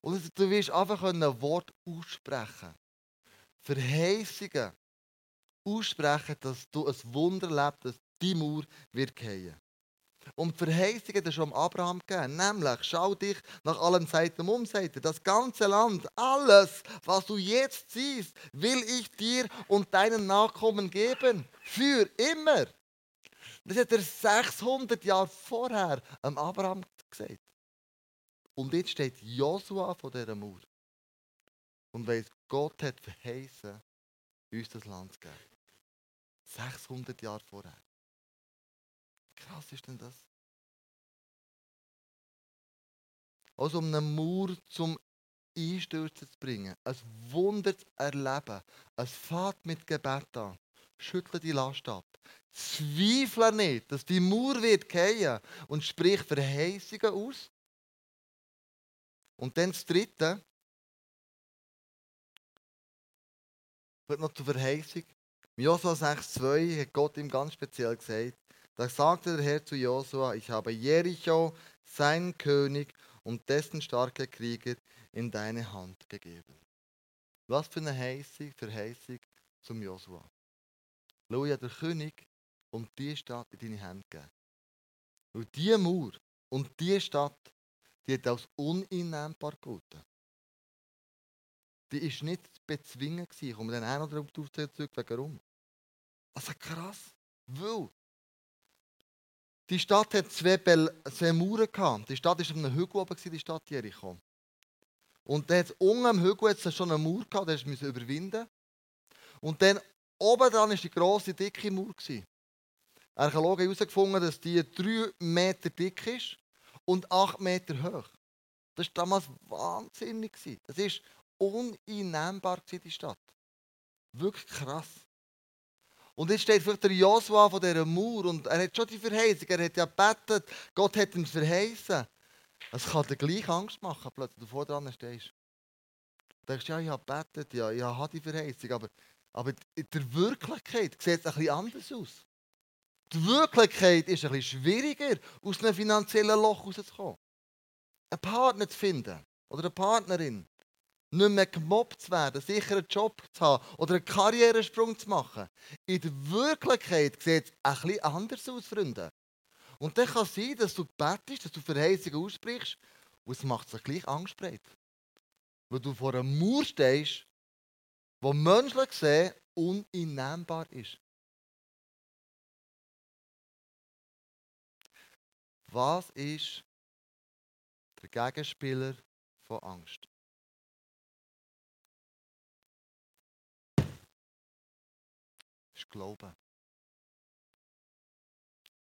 Und 0.00 0.38
du 0.38 0.50
wirst 0.50 0.70
einfach 0.70 1.02
ein 1.02 1.22
Wort 1.40 1.72
aussprechen. 1.84 2.74
Verheißungen 3.60 4.72
aussprechen, 5.64 6.36
dass 6.40 6.70
du 6.70 6.86
ein 6.86 6.94
Wunder 7.04 7.50
lebst, 7.50 7.84
dass 7.84 8.00
die 8.22 8.34
Mauer 8.34 8.62
wird 8.92 9.18
fallen. 9.18 9.56
Und 10.34 10.52
die 10.52 10.64
Verheißung 10.64 11.14
hat 11.14 11.26
er 11.26 11.32
schon 11.32 11.52
Abraham 11.52 12.00
gegeben. 12.06 12.36
Nämlich, 12.36 12.78
schau 12.82 13.14
dich 13.14 13.36
nach 13.62 13.80
allen 13.80 14.06
Seiten 14.06 14.48
um, 14.48 14.66
sagt 14.66 14.96
er, 14.96 15.02
das 15.02 15.22
ganze 15.22 15.66
Land, 15.66 16.06
alles, 16.16 16.82
was 17.04 17.26
du 17.26 17.36
jetzt 17.36 17.90
siehst, 17.90 18.34
will 18.52 18.82
ich 18.82 19.10
dir 19.12 19.46
und 19.68 19.92
deinen 19.92 20.26
Nachkommen 20.26 20.90
geben. 20.90 21.44
Für 21.62 22.08
immer. 22.16 22.66
Das 23.64 23.76
hat 23.76 23.92
er 23.92 24.00
600 24.00 25.04
Jahre 25.04 25.28
vorher 25.28 26.02
am 26.22 26.38
Abraham 26.38 26.84
gesagt. 27.10 27.40
Und 28.54 28.72
jetzt 28.72 28.90
steht 28.90 29.20
Josua 29.20 29.94
vor 29.94 30.10
dieser 30.10 30.34
Mauer. 30.34 30.60
Und 31.92 32.06
weiss, 32.06 32.26
Gott 32.48 32.82
hat 32.82 33.00
verheißen, 33.00 33.82
uns 34.52 34.68
das 34.68 34.84
Land 34.84 35.12
zu 35.12 35.20
geben. 35.20 35.34
600 36.44 37.20
Jahre 37.22 37.40
vorher 37.40 37.86
krass 39.36 39.70
ist 39.72 39.86
denn 39.86 39.98
das? 39.98 40.14
Also 43.56 43.78
um 43.78 43.86
eine 43.86 44.00
Mauer 44.00 44.56
zum 44.66 44.98
Einstürzen 45.56 46.30
zu 46.30 46.38
bringen, 46.38 46.76
ein 46.84 46.96
Wunder 47.30 47.76
zu 47.76 47.86
erleben, 47.96 48.60
es 48.96 49.10
fährt 49.10 49.64
mit 49.64 49.86
Gebet 49.86 50.36
an. 50.36 50.58
Schüttle 50.98 51.40
die 51.40 51.52
Last 51.52 51.88
ab. 51.88 52.04
Zweifle 52.52 53.52
nicht, 53.52 53.92
dass 53.92 54.04
die 54.04 54.20
Mauer 54.20 54.62
wird 54.62 54.90
fallen 54.90 55.40
und 55.68 55.84
sprich 55.84 56.22
Verheißungen 56.22 57.12
aus. 57.12 57.50
Und 59.36 59.56
dann 59.58 59.72
das 59.72 59.84
Dritte, 59.84 60.42
wird 64.08 64.20
noch 64.20 64.32
zur 64.32 64.46
Verheißung. 64.46 65.02
Im 65.56 65.64
Josua 65.64 65.92
6,2 65.92 66.80
hat 66.80 66.92
Gott 66.92 67.16
ihm 67.16 67.28
ganz 67.28 67.54
speziell 67.54 67.96
gesagt, 67.96 68.38
da 68.74 68.88
sagte 68.88 69.36
der 69.36 69.44
Herr 69.44 69.64
zu 69.64 69.74
Josua, 69.74 70.34
ich 70.34 70.50
habe 70.50 70.70
Jericho, 70.70 71.56
seinen 71.82 72.36
König 72.36 72.92
und 73.22 73.48
dessen 73.48 73.80
starke 73.80 74.26
Krieger 74.26 74.76
in 75.12 75.30
deine 75.30 75.72
Hand 75.72 76.08
gegeben. 76.08 76.60
Was 77.48 77.68
für 77.68 77.80
eine 77.80 77.96
Heißung, 77.96 78.52
Verheißung 78.52 79.18
zum 79.62 79.82
Josua. 79.82 80.30
Schau, 81.30 81.44
ja, 81.44 81.56
der 81.56 81.70
König 81.70 82.26
und 82.70 82.90
die 82.98 83.16
Stadt 83.16 83.52
in 83.54 83.58
deine 83.58 83.76
Hände 83.76 84.04
gegeben. 84.08 84.30
Und 85.32 85.54
diese 85.54 85.78
Mauer 85.78 86.12
und 86.48 86.70
diese 86.78 87.00
Stadt, 87.00 87.52
die 88.06 88.14
hat 88.14 88.26
als 88.26 88.48
uninnehmbar 88.56 89.52
gelten. 89.60 90.02
Die 91.92 92.02
war 92.02 92.24
nicht 92.24 92.46
zu 92.46 92.60
bezwingen. 92.66 93.26
Ich 93.40 93.54
komme 93.54 93.72
dann 93.72 93.84
auch 93.84 94.08
noch 94.08 94.10
darauf 94.10 94.32
zurück, 94.32 94.90
warum. 94.94 95.40
Also 96.34 96.52
krass. 96.58 97.14
Weil 97.46 97.88
die 99.68 99.78
Stadt 99.78 100.14
hat 100.14 100.30
zwei, 100.30 100.56
Bel 100.56 101.02
zwei 101.12 101.32
Mauern 101.32 101.66
gehabt. 101.70 102.08
Die 102.08 102.16
Stadt 102.16 102.38
war 102.38 102.44
auf 102.44 102.56
einem 102.56 102.74
Hügel 102.74 103.00
oben, 103.00 103.16
die 103.16 103.38
Stadt 103.38 103.68
Jericho. 103.68 104.18
Und 105.24 105.50
dann 105.50 105.66
unten 105.78 106.06
am 106.06 106.22
Hügel 106.22 106.50
hat 106.50 106.72
schon 106.72 106.90
eine 106.90 107.02
Mauer 107.02 107.24
gehabt, 107.28 107.50
die 107.50 107.68
musste 107.68 107.88
überwinden. 107.88 108.48
Und 109.40 109.60
dann 109.60 109.80
oben 110.18 110.50
dran 110.50 110.70
war 110.70 110.76
die 110.76 110.90
grosse, 110.90 111.34
dicke 111.34 111.70
Mauer. 111.70 111.94
Archäologen 113.14 113.64
haben 113.64 113.74
herausgefunden, 113.74 114.20
dass 114.20 114.40
die 114.40 114.62
drei 114.72 115.10
Meter 115.20 115.70
dick 115.70 116.06
ist 116.06 116.36
und 116.84 117.10
acht 117.10 117.40
Meter 117.40 117.82
hoch. 117.82 118.08
Das 118.74 118.86
war 118.88 118.94
damals 118.94 119.24
wahnsinnig. 119.42 120.36
Das 120.66 120.76
war 120.76 120.90
uneinnehmbar, 121.38 122.62
die 122.70 122.90
Stadt. 122.90 123.18
Wirklich 124.12 124.46
krass. 124.46 124.88
Und 126.14 126.30
jetzt 126.30 126.42
steht 126.42 126.62
vielleicht 126.62 126.82
der 126.82 126.92
Josua 126.92 127.48
von 127.50 127.60
dieser 127.60 127.84
Mauer 127.84 128.24
und 128.26 128.46
er 128.46 128.62
hat 128.62 128.74
schon 128.74 128.86
die 128.86 128.98
Verheißung, 128.98 129.48
er 129.48 129.64
hat 129.66 129.76
ja 129.76 129.84
gebetet, 129.84 130.48
Gott 130.74 130.96
hat 130.96 131.14
ihm 131.14 131.26
verheißen. 131.26 132.06
Es 132.72 132.86
kann 132.86 133.06
dir 133.06 133.16
gleich 133.16 133.46
Angst 133.48 133.82
machen, 133.82 134.10
plötzlich 134.14 134.40
du 134.40 134.46
vor 134.46 134.64
dran 134.64 134.90
stehst. 134.90 135.34
Du 136.40 136.46
denkst, 136.52 136.68
ja, 136.68 136.80
ich 136.80 136.88
habe 136.88 137.04
gebetet, 137.04 137.52
ja, 137.52 137.70
ich 137.70 137.82
habe 137.82 138.08
die 138.08 138.20
Verheißung, 138.20 138.72
aber, 138.72 138.88
aber 139.36 139.52
in 139.74 139.86
der 139.92 140.14
Wirklichkeit 140.14 141.00
sieht 141.00 141.20
es 141.20 141.26
ein 141.26 141.34
bisschen 141.34 141.50
anders 141.50 141.92
aus. 141.92 142.26
Die 143.12 143.24
Wirklichkeit 143.26 144.08
ist 144.08 144.24
ein 144.24 144.32
bisschen 144.32 144.62
schwieriger, 144.62 145.18
aus 145.42 145.62
einem 145.62 145.74
finanziellen 145.74 146.40
Loch 146.40 146.64
rauszukommen. 146.64 147.18
Einen 148.10 148.20
Partner 148.20 148.66
zu 148.66 148.76
finden 148.76 149.24
oder 149.48 149.64
eine 149.64 149.70
Partnerin 149.70 150.46
nicht 151.10 151.30
mehr 151.30 151.46
gemobbt 151.46 152.00
zu 152.00 152.10
werden, 152.10 152.36
einen 152.36 152.46
sicheren 152.46 152.86
Job 152.88 153.22
zu 153.32 153.44
haben 153.44 153.64
oder 153.76 153.96
einen 153.96 154.04
Karrieresprung 154.06 154.98
zu 154.98 155.08
machen. 155.10 155.48
In 155.84 156.00
der 156.00 156.12
Wirklichkeit 156.30 157.22
sieht 157.22 157.48
es 157.48 157.52
ein 157.62 157.74
bisschen 157.82 158.02
anders 158.04 158.48
aus, 158.48 158.66
Freunde. 158.66 159.12
Und 159.78 159.98
dann 159.98 160.06
kann 160.06 160.22
es 160.22 160.34
sein, 160.34 160.56
dass 160.56 160.72
du 160.72 160.86
betest, 160.96 161.44
dass 161.44 161.52
du 161.52 161.60
Verheißungen 161.60 162.24
aussprichst 162.24 162.78
und 163.24 163.36
es 163.36 163.44
macht 163.44 163.68
sich 163.68 163.82
gleich 163.82 164.08
Angst. 164.08 164.40
Weil 164.40 165.80
du 165.80 165.92
vor 165.92 166.14
einem 166.14 166.38
Mauer 166.38 166.64
stehst, 166.64 167.26
wo 168.26 168.32
menschlich 168.32 168.88
gesehen 168.88 169.32
uneinnehmbar 169.54 170.68
ist. 170.72 170.98
Was 175.68 176.10
ist 176.10 176.64
der 178.02 178.08
Gegenspieler 178.08 178.96
von 179.44 179.62
Angst? 179.62 180.08
ist 185.76 185.88
Glauben. 185.88 186.34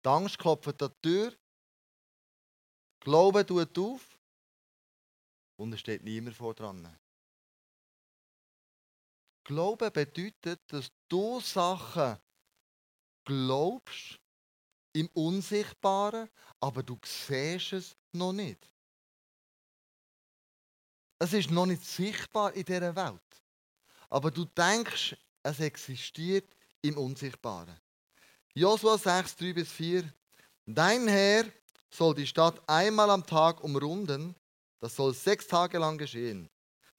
Die 0.05 0.09
Angst 0.09 0.39
klopft 0.39 0.79
die 0.83 0.89
Tür. 1.01 1.35
Glauben 3.01 3.47
tut 3.47 3.79
auf. 3.79 4.19
Und 5.57 5.73
es 5.73 5.81
steht 5.81 6.03
niemand 6.03 6.37
vor 6.37 6.53
dran. 6.53 7.01
Glauben 9.51 9.93
bedeutet, 9.93 10.61
dass 10.69 10.93
du 11.09 11.41
Sachen 11.41 12.17
glaubst 13.25 14.21
im 14.93 15.09
Unsichtbaren, 15.09 16.29
aber 16.61 16.85
du 16.85 16.97
siehst 17.05 17.73
es 17.73 17.97
noch 18.13 18.33
nicht. 18.33 18.71
Es 21.19 21.33
ist 21.33 21.51
noch 21.51 21.67
nicht 21.67 21.85
sichtbar 21.85 22.55
in 22.55 22.65
dieser 22.65 22.95
Welt. 22.95 23.43
Aber 24.09 24.31
du 24.31 24.45
denkst, 24.45 25.17
es 25.43 25.59
existiert 25.59 26.49
im 26.83 26.97
Unsichtbaren. 26.97 27.77
Josua 28.55 28.99
6, 28.99 29.35
3 29.35 29.53
bis 29.53 29.73
4. 29.73 30.15
Dein 30.65 31.09
Herr 31.09 31.45
soll 31.91 32.15
die 32.15 32.27
Stadt 32.29 32.63
einmal 32.69 33.11
am 33.11 33.27
Tag 33.27 33.65
umrunden 33.65 34.37
Das 34.79 34.95
soll 34.95 35.13
sechs 35.13 35.49
Tage 35.49 35.79
lang 35.79 35.99
geschehen. 35.99 36.49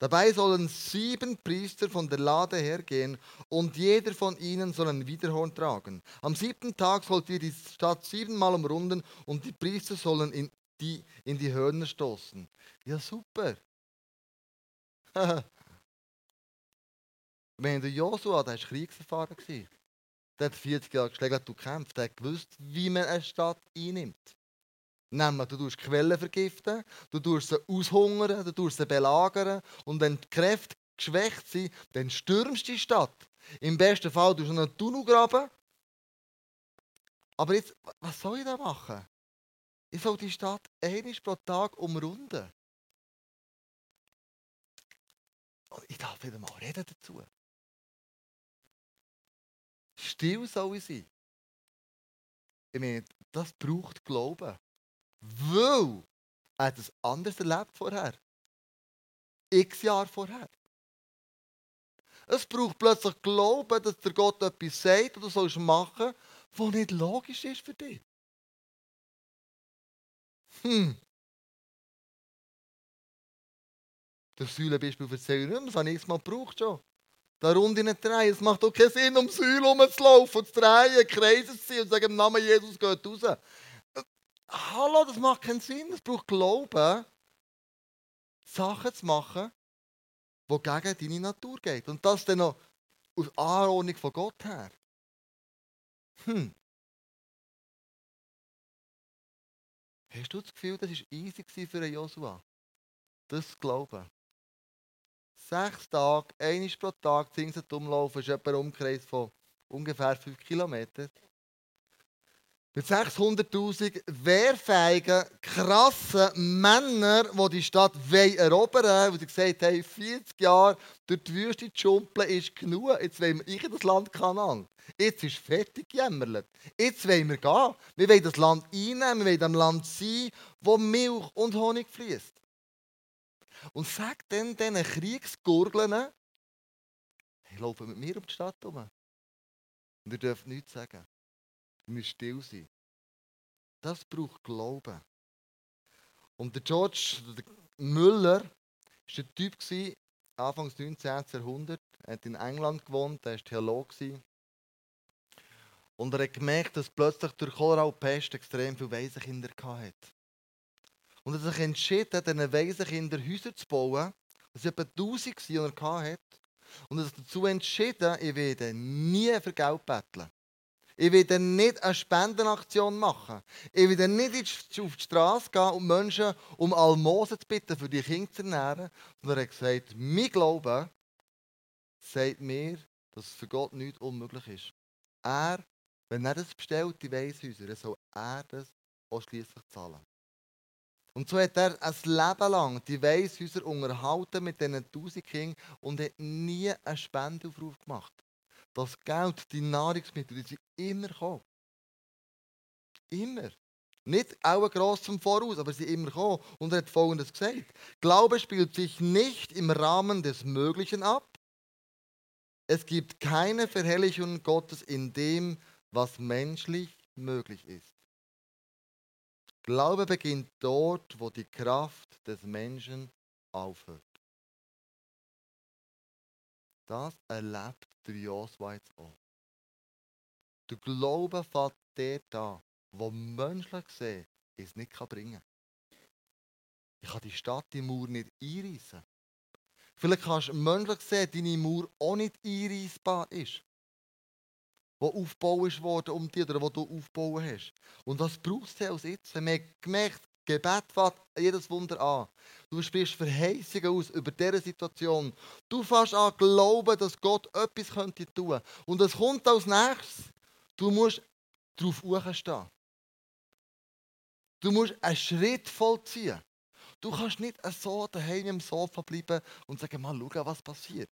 Dabei 0.02 0.34
sollen 0.34 0.68
sieben 0.68 1.38
Priester 1.38 1.88
von 1.88 2.10
der 2.10 2.18
Lade 2.18 2.58
hergehen 2.58 3.20
und 3.50 3.78
jeder 3.78 4.16
von 4.16 4.36
ihnen 4.38 4.74
soll 4.74 4.88
ein 4.88 5.06
Widerhorn 5.06 5.54
tragen. 5.54 6.02
Am 6.24 6.36
siebten 6.36 6.76
Tag 6.76 7.04
sollt 7.04 7.30
ihr 7.30 7.38
die 7.38 7.52
Stadt 7.52 8.04
siebenmal 8.04 8.56
umrunden 8.56 9.04
und 9.28 9.46
die 9.46 9.52
Priester 9.52 9.96
sollen 9.96 10.34
in 10.34 10.50
die, 10.80 11.06
in 11.24 11.38
die 11.38 11.54
Hörner 11.54 11.86
stoßen. 11.86 12.50
Ja, 12.84 12.98
super. 12.98 13.56
Wenn 17.58 17.80
der 17.80 17.92
Josua, 17.92 18.42
der 18.42 18.54
war 18.54 18.68
kriegserfahren. 18.68 19.38
Der 20.40 20.46
hat 20.46 20.56
40 20.56 20.92
Jahre 20.96 21.10
geschlagen, 21.12 21.40
du 21.46 21.54
kämpft, 21.54 21.96
der 21.96 22.06
hat 22.06 22.18
gewusst, 22.18 22.56
wie 22.58 22.90
man 22.90 23.04
eine 23.04 23.22
Stadt 23.22 23.62
einnimmt. 23.78 24.36
Nämlich, 25.12 25.48
du 25.50 25.58
tust 25.58 25.78
Quellen 25.78 26.18
vergiften, 26.18 26.84
du 27.10 27.20
tust 27.20 27.50
sie 27.50 27.60
aushungern, 27.68 28.46
du 28.46 28.52
tust 28.54 28.78
sie 28.78 28.86
belagern 28.86 29.62
und 29.84 30.00
wenn 30.00 30.20
die 30.20 30.30
Kräfte 30.30 30.76
geschwächt 30.96 31.48
sind, 31.48 31.74
dann 31.92 32.10
stürmst 32.10 32.68
du 32.68 32.72
die 32.72 32.80
Stadt. 32.80 33.28
Im 33.60 33.78
besten 33.78 34.10
Fall 34.10 34.36
tust 34.36 34.50
du 34.50 34.58
einen 34.58 34.78
Tunnel 34.78 35.04
graben. 35.04 35.50
Aber 37.36 37.56
jetzt, 37.56 37.76
was 38.00 38.22
soll 38.22 38.40
ich 38.40 38.46
da 38.46 38.56
machen? 38.56 39.06
Ich 39.90 40.02
soll 40.02 40.16
die 40.16 40.32
Stadt 40.32 40.66
einmal 40.80 41.14
pro 41.22 41.36
Tag 41.36 41.78
umrunden. 41.78 42.50
Und 45.70 45.86
ich 45.90 45.98
darf 45.98 46.24
wieder 46.24 46.40
mal 46.40 46.52
reden 46.54 46.86
dazu. 46.88 47.22
Still 49.98 50.48
soll 50.48 50.78
ich 50.78 50.86
sein. 50.86 51.10
Ich 52.72 52.80
meine, 52.80 53.04
das 53.34 53.52
braucht 53.54 54.06
Glauben. 54.06 54.58
Weil 55.22 56.04
er 56.58 56.66
hat 56.66 56.78
es 56.78 56.92
anders 57.02 57.40
erlebt 57.40 57.78
vorher. 57.78 58.14
X 59.50 59.82
Jahre 59.82 60.08
vorher. 60.08 60.50
Es 62.28 62.46
braucht 62.46 62.80
plötzlich 62.80 63.22
Glauben, 63.22 63.84
dass 63.84 63.98
der 63.98 64.14
Gott 64.14 64.42
etwas 64.42 64.82
sagt 64.82 65.18
oder 65.18 65.30
sollst 65.30 65.58
machen, 65.58 66.14
was 66.54 66.74
nicht 66.74 66.92
logisch 66.92 67.44
ist 67.46 67.62
für 67.62 67.74
dich. 67.74 68.02
Hm. 70.62 70.96
Das 74.36 74.56
Säulenbeispiel 74.56 75.12
erzähle 75.12 75.44
ich 75.44 75.50
nicht 75.50 75.60
mehr, 75.60 75.66
das 75.68 75.76
habe 75.76 75.90
ich 75.90 75.96
x-mal 75.96 76.18
gebraucht 76.18 76.60
schon. 76.60 76.80
Da 77.40 77.54
rund 77.54 77.78
in 77.78 77.88
drehen. 77.88 78.32
Es 78.32 78.40
macht 78.40 78.64
auch 78.64 78.72
keinen 78.72 78.92
Sinn, 78.92 79.18
um 79.18 79.28
Säule 79.28 79.62
rumzulaufen 79.62 80.42
und 80.42 80.48
zu 80.48 80.60
drehen, 80.60 81.08
Kreise 81.08 81.54
zu 81.54 81.60
ziehen 81.60 81.82
und 81.82 81.88
zu 81.88 81.90
sagen, 81.90 82.06
im 82.06 82.16
Namen 82.16 82.42
Jesus 82.42 82.78
geht 82.78 83.06
raus. 83.06 83.22
Hallo, 84.52 85.06
das 85.06 85.18
macht 85.18 85.44
keinen 85.44 85.62
Sinn. 85.62 85.94
Es 85.94 86.02
braucht 86.02 86.28
Glauben, 86.28 87.06
Sachen 88.44 88.94
zu 88.94 89.06
machen, 89.06 89.52
die 90.50 90.58
gegen 90.62 90.98
deine 90.98 91.20
Natur 91.22 91.58
gehen. 91.62 91.84
Und 91.88 92.06
das 92.06 92.26
dann 92.26 92.40
noch 92.40 92.60
aus 93.16 93.30
Anordnung 93.38 93.96
von 93.96 94.12
Gott 94.12 94.44
her. 94.44 94.72
Hm. 96.26 96.54
Hast 100.10 100.34
du 100.34 100.42
das 100.42 100.54
Gefühl, 100.54 100.78
das 100.78 100.90
war 100.90 100.98
easy 101.12 101.44
für 101.66 101.86
Joshua? 101.86 102.44
Das 103.30 103.58
glauben. 103.58 104.10
Sechs 105.34 105.90
Tage, 105.90 106.36
einmal 106.38 106.70
pro 106.78 106.92
Tag, 106.92 107.34
Zinsen 107.34 107.64
umlaufen, 107.72 108.20
ist 108.22 108.28
etwa 108.28 108.52
ein 108.52 108.56
Umkreis 108.58 109.06
von 109.06 109.32
ungefähr 109.70 110.18
5 110.18 110.38
Kilometern. 110.40 111.10
Mit 112.74 112.86
600.000 112.86 114.02
wehrfähigen, 114.08 115.26
krassen 115.42 116.62
Männern, 116.62 117.28
die 117.34 117.58
die 117.58 117.64
Stadt 117.64 117.92
erobern 118.10 118.86
wollen, 118.86 119.20
sie 119.20 119.26
gesagt 119.26 119.64
haben, 119.64 119.84
40 119.84 120.40
Jahre 120.40 120.78
durch 121.06 121.22
die 121.22 121.34
Wüste 121.34 121.70
schumpeln 121.74 122.30
ist 122.30 122.56
genug. 122.56 122.98
Jetzt 123.02 123.20
wollen 123.20 123.46
wir 123.46 123.66
in 123.66 123.72
das 123.72 123.84
Land 123.84 124.14
Kanan. 124.14 124.70
Jetzt 124.98 125.22
ist 125.26 125.36
fertig 125.36 125.90
gejämmert. 125.90 126.48
Jetzt 126.80 127.06
wollen 127.06 127.28
wir 127.28 127.38
gehen. 127.38 127.76
Wir 127.98 128.08
wollen 128.08 128.24
das 128.24 128.38
Land 128.38 128.64
einnehmen, 128.74 129.26
wir 129.26 129.26
wollen 129.26 129.44
ein 129.44 129.54
Land 129.54 129.86
sein, 129.86 130.30
wo 130.62 130.78
Milch 130.78 131.30
und 131.34 131.54
Honig 131.54 131.90
fließt. 131.90 132.42
Und 133.74 133.86
sag 133.86 134.30
dann 134.30 134.56
diesen 134.56 134.82
Kriegsgurgeln, 134.82 136.08
hey, 137.42 137.60
laufen 137.60 137.90
mit 137.90 137.98
mir 137.98 138.16
um 138.16 138.26
die 138.26 138.34
Stadt 138.34 138.56
herum. 138.62 138.90
Und 140.06 140.14
ihr 140.14 140.20
dürft 140.20 140.48
nichts 140.48 140.72
sagen. 140.72 141.06
Müsst 141.92 142.10
still 142.10 142.42
sein. 142.42 142.70
Das 143.82 144.06
braucht 144.06 144.44
Glauben. 144.44 145.02
Und 146.38 146.56
der 146.56 146.62
George 146.62 147.22
der 147.36 147.44
Müller 147.78 148.44
war 148.44 149.18
ein 149.18 149.36
Typ, 149.36 149.58
Anfangs 150.38 150.80
19. 150.80 151.26
Jahrhundert. 151.34 151.82
Er 152.04 152.14
hat 152.14 152.26
in 152.26 152.36
England 152.36 152.86
gewohnt, 152.86 153.26
er 153.26 153.34
war 153.34 153.40
Theologe. 153.40 154.22
Und 155.98 156.14
er 156.14 156.24
hat 156.24 156.34
gemerkt, 156.34 156.78
dass 156.78 156.90
plötzlich 156.90 157.32
durch 157.34 157.54
Cholera 157.54 157.84
und 157.84 158.00
Pest 158.00 158.34
extrem 158.34 158.76
viele 158.78 158.92
Waisenkinder 158.92 159.50
hatte. 159.50 159.94
Und 161.24 161.34
er 161.34 161.42
hat 161.42 161.54
sich 161.54 161.64
entschieden, 161.64 162.24
diesen 162.24 162.54
Waisenkindern 162.54 163.28
Häuser 163.28 163.56
zu 163.56 163.68
bauen. 163.68 164.14
Das 164.54 164.64
waren 164.64 164.72
etwa 164.72 164.82
1000, 164.84 165.50
die 165.50 165.56
er 165.58 165.66
hatte. 165.66 166.18
Und 166.88 166.98
er 166.98 167.06
hat 167.06 167.16
sich 167.16 167.24
dazu 167.26 167.46
entschieden, 167.46 168.18
ich 168.22 168.34
werde 168.34 168.74
nie 168.74 169.40
für 169.42 169.54
Geld 169.54 169.86
betteln. 169.86 170.32
Ich 171.02 171.12
werde 171.12 171.40
nicht 171.40 171.82
eine 171.82 171.96
Spendenaktion 171.96 172.96
machen. 172.96 173.42
Ich 173.74 173.90
werde 173.90 174.08
nicht 174.08 174.80
auf 174.80 174.96
die 174.96 175.02
Straße 175.02 175.50
gehen 175.50 175.72
und 175.72 175.88
Menschen 175.88 176.36
um 176.58 176.76
Almosen 176.76 177.40
zu 177.40 177.48
bitten, 177.48 177.76
für 177.76 177.90
die 177.90 178.04
Kinder 178.04 178.32
zu 178.32 178.44
ernähren. 178.44 178.92
Sondern 179.20 179.40
er 179.40 179.42
hat 179.42 179.50
gesagt, 179.50 179.96
mein 179.96 180.30
Glaube 180.30 180.92
sagt 181.98 182.40
mir, 182.40 182.78
dass 183.14 183.26
es 183.26 183.34
für 183.34 183.48
Gott 183.48 183.74
nichts 183.74 184.00
unmöglich 184.00 184.48
ist. 184.48 184.74
Er, 185.24 185.66
wenn 186.08 186.24
er 186.24 186.36
das 186.36 186.54
bestellt, 186.54 187.02
die 187.02 187.12
Weishäuser, 187.12 187.76
soll 187.76 187.98
er 188.14 188.44
das 188.44 188.68
auch 189.10 189.24
schliesslich 189.24 189.66
zahlen. 189.70 190.06
Und 191.14 191.28
so 191.28 191.40
hat 191.40 191.58
er 191.58 191.82
ein 191.82 191.96
Leben 192.04 192.52
lang 192.52 192.86
die 192.86 193.02
Weishäuser 193.02 193.66
unterhalten 193.66 194.44
mit 194.44 194.62
diesen 194.62 194.92
tausend 194.92 195.26
Kindern 195.26 195.56
und 195.80 196.00
hat 196.00 196.14
nie 196.20 196.72
einen 196.86 196.98
Spendenaufruf 196.98 197.80
gemacht. 197.80 198.14
Das 198.74 199.00
Geld, 199.00 199.52
die 199.52 199.62
Nahrungsmittel, 199.62 200.42
die 200.42 200.50
sind 200.50 200.62
immer 200.78 201.08
gekommen. 201.08 201.44
Immer. 203.10 203.52
Nicht 204.06 204.36
auch 204.44 204.68
gross 204.70 205.04
zum 205.04 205.20
Voraus, 205.20 205.60
aber 205.60 205.74
sie 205.74 205.84
immer 205.84 206.08
gekommen. 206.08 206.44
Und 206.58 206.72
er 206.72 206.80
hat 206.80 206.90
Folgendes 206.90 207.32
gesagt. 207.32 207.74
Glaube 208.00 208.40
spielt 208.40 208.74
sich 208.74 209.00
nicht 209.00 209.52
im 209.52 209.70
Rahmen 209.70 210.24
des 210.24 210.44
Möglichen 210.44 211.04
ab. 211.04 211.38
Es 212.68 212.86
gibt 212.86 213.20
keine 213.20 213.68
Verherrlichung 213.68 214.42
Gottes 214.44 214.82
in 214.82 215.12
dem, 215.14 215.58
was 215.92 216.18
menschlich 216.18 216.98
möglich 217.16 217.66
ist. 217.66 217.94
Glaube 219.64 220.06
beginnt 220.06 220.50
dort, 220.60 221.20
wo 221.20 221.30
die 221.30 221.46
Kraft 221.46 222.26
des 222.26 222.42
Menschen 222.44 223.12
aufhört. 223.52 224.11
Das 226.92 227.16
erlebt 227.30 227.88
der 228.06 228.16
Josua 228.16 228.74
jetzt 228.74 228.92
auch. 228.98 229.18
Der 230.70 230.76
Glaube 230.76 231.42
fällt 231.42 231.74
dort 231.96 232.36
an, 232.36 232.62
wo 232.92 233.10
menschlich 233.10 233.86
gesehen 233.86 234.28
es 234.58 234.76
nicht 234.76 234.92
bringen 235.08 235.42
kann. 235.42 235.98
Ich 237.00 237.10
kann 237.10 237.22
die 237.22 237.32
Stadt, 237.32 237.66
die 237.72 237.82
Mauer 237.82 238.10
nicht 238.10 238.30
einreißen. 238.44 239.02
Vielleicht 239.96 240.24
kannst 240.24 240.50
du 240.50 240.54
menschlich 240.54 241.00
sehen, 241.00 241.32
deine 241.32 241.58
Mauer 241.58 241.88
auch 241.98 242.18
nicht 242.18 242.38
einreißbar 242.46 243.32
ist 243.32 243.64
wo 245.00 245.08
aufgebaut 245.08 245.82
worden 245.82 246.12
um 246.12 246.30
dich 246.30 246.44
oder 246.44 246.62
wo 246.62 246.70
du 246.70 246.84
aufbauen 246.84 247.44
hast. 247.44 247.74
Und 248.06 248.22
das 248.22 248.38
brauchst 248.38 248.80
du 248.80 248.92
als 248.92 249.02
jetzt. 249.02 249.34
Wir 249.34 249.42
haben 249.42 249.74
gemerkt, 249.82 250.22
Gebet 250.46 250.84
fängt 250.92 251.16
jedes 251.38 251.70
Wunder 251.70 252.00
an. 252.00 252.28
Du 252.72 252.82
sprichst 252.82 253.16
Verheißungen 253.16 253.98
aus 253.98 254.10
über 254.12 254.32
diese 254.32 254.62
Situation. 254.62 255.34
Du 255.68 255.84
fängst 255.84 256.14
an 256.14 256.34
glauben, 256.38 256.98
dass 256.98 257.20
Gott 257.20 257.54
etwas 257.54 257.90
könnte 257.90 258.26
tun. 258.34 258.62
Und 258.86 259.02
es 259.02 259.12
kommt 259.12 259.46
als 259.46 259.66
nächstes. 259.66 260.32
Du 260.78 260.90
musst 260.90 261.22
darauf 261.76 262.34
stehen. 262.34 262.66
Du 264.62 264.72
musst 264.72 264.96
einen 265.02 265.18
Schritt 265.18 265.68
vollziehen. 265.68 266.42
Du 267.02 267.12
kannst 267.12 267.42
nicht 267.42 267.58
so 267.82 268.08
daheim 268.08 268.48
im 268.48 268.60
Sofa 268.62 269.02
bleiben 269.02 269.42
und 269.68 269.78
sagen, 269.78 270.02
mal 270.02 270.18
schauen, 270.18 270.46
was 270.46 270.62
passiert. 270.62 271.12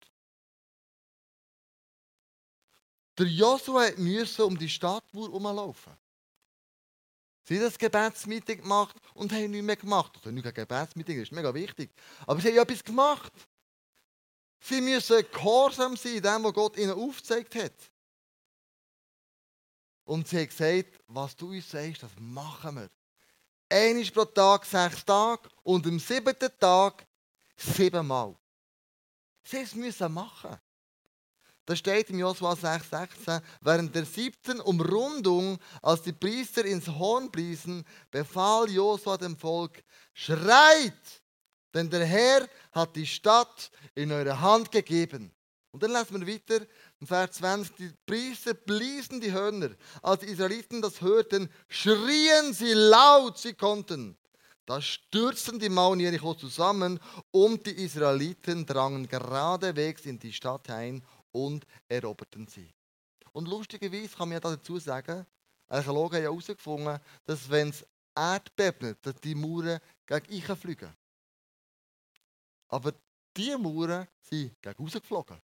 Der 3.18 3.28
Joshua 3.28 3.92
musste 3.96 4.46
um 4.46 4.58
die 4.58 4.68
Stadtmauer 4.68 5.28
herumlaufen. 5.28 5.94
Sie 7.48 7.56
haben 7.58 7.66
das 7.66 7.78
Gebetsmeeting 7.78 8.62
gemacht 8.62 8.96
und 9.14 9.32
haben 9.32 9.52
nichts 9.52 9.66
mehr 9.66 9.76
gemacht. 9.76 10.14
Also 10.16 10.32
nicht 10.32 10.48
ein 10.48 10.54
Gebetsmeeting, 10.54 11.20
das 11.20 11.30
ist 11.30 11.32
mega 11.32 11.54
wichtig. 11.54 11.92
Aber 12.26 12.42
sie 12.42 12.50
haben 12.50 12.58
etwas 12.58 12.84
gemacht. 12.84 13.32
Sie 14.60 14.82
müssen 14.82 15.24
gehorsam 15.32 15.96
sein, 15.96 16.22
dem, 16.22 16.44
was 16.44 16.54
Gott 16.54 16.78
ihnen 16.78 16.94
aufgezeigt 16.94 17.54
hat. 17.56 17.74
Und 20.06 20.28
sie 20.28 20.40
haben 20.40 20.48
gesagt, 20.48 21.00
was 21.08 21.36
du 21.36 21.52
uns 21.52 21.70
sagst, 21.70 22.02
das 22.02 22.12
machen 22.18 22.76
wir. 22.76 22.90
Einmal 23.70 24.06
pro 24.06 24.26
Tag 24.26 24.66
sechs 24.66 25.06
Tage 25.06 25.50
und 25.64 25.86
am 25.86 26.00
siebten 26.00 26.52
Tag 26.60 27.06
siebenmal. 27.56 28.36
Sie 29.44 29.66
müssen 29.76 30.14
machen. 30.14 30.58
Das 31.66 31.80
steht 31.80 32.12
im 32.12 32.20
Josua 32.20 32.54
6,16. 32.54 33.42
Während 33.62 33.96
der 33.96 34.06
siebten 34.06 34.60
Umrundung, 34.60 35.58
als 35.82 36.04
die 36.04 36.14
Priester 36.14 36.64
ins 36.64 36.88
Horn 36.88 37.32
bliesen, 37.32 37.84
befahl 38.12 38.70
Josua 38.70 39.18
dem 39.18 39.36
Volk: 39.36 39.84
Schreit! 40.14 40.94
Denn 41.74 41.90
der 41.90 42.06
Herr 42.06 42.48
hat 42.72 42.96
die 42.96 43.08
Stadt 43.08 43.72
in 43.96 44.12
eure 44.12 44.40
Hand 44.40 44.72
gegeben. 44.72 45.32
Und 45.72 45.84
dann 45.84 45.92
lesen 45.92 46.26
wir 46.26 46.34
weiter, 46.34 46.66
im 47.02 47.08
Vers 47.08 47.32
20, 47.34 47.76
die 47.76 47.92
Priester 48.06 48.54
bliesen 48.54 49.20
die 49.20 49.34
Hörner. 49.34 49.72
Als 50.02 50.22
die 50.22 50.28
Israeliten 50.28 50.82
das 50.82 51.02
hörten, 51.02 51.50
schrien 51.68 52.54
sie 52.54 52.72
laut, 52.72 53.38
sie 53.38 53.56
konnten. 53.56 54.18
Da 54.66 54.82
stürzten 54.82 55.60
die 55.60 55.70
Mauern 55.70 56.00
Jericho 56.00 56.34
zusammen 56.34 57.00
und 57.32 57.66
die 57.66 57.84
Israeliten 57.84 58.66
drangen 58.66 59.08
geradewegs 59.08 60.06
in 60.06 60.18
die 60.18 60.34
Stadt 60.34 60.70
ein 60.70 61.04
und 61.36 61.68
eroberten 61.90 62.48
sie. 62.48 62.74
Und 63.34 63.50
lustigerweise 63.50 64.16
kann 64.16 64.30
man 64.30 64.36
ja 64.36 64.40
dazu 64.40 64.80
sagen, 64.80 65.26
Archäologen 65.68 66.18
haben 66.18 66.24
ja 66.24 66.30
herausgefunden, 66.30 67.00
dass 67.26 67.50
wenn 67.50 67.70
es 67.70 67.86
erdbebnet, 68.16 69.06
dass 69.06 69.20
die 69.20 69.36
Mauern 69.36 69.80
gegen 70.06 70.32
ich 70.32 70.46
fliegen. 70.46 70.96
Aber 72.70 72.94
diese 73.36 73.58
Mauern 73.58 74.08
sind 74.22 74.56
gegen 74.62 74.78
rausgeflogen. 74.78 75.42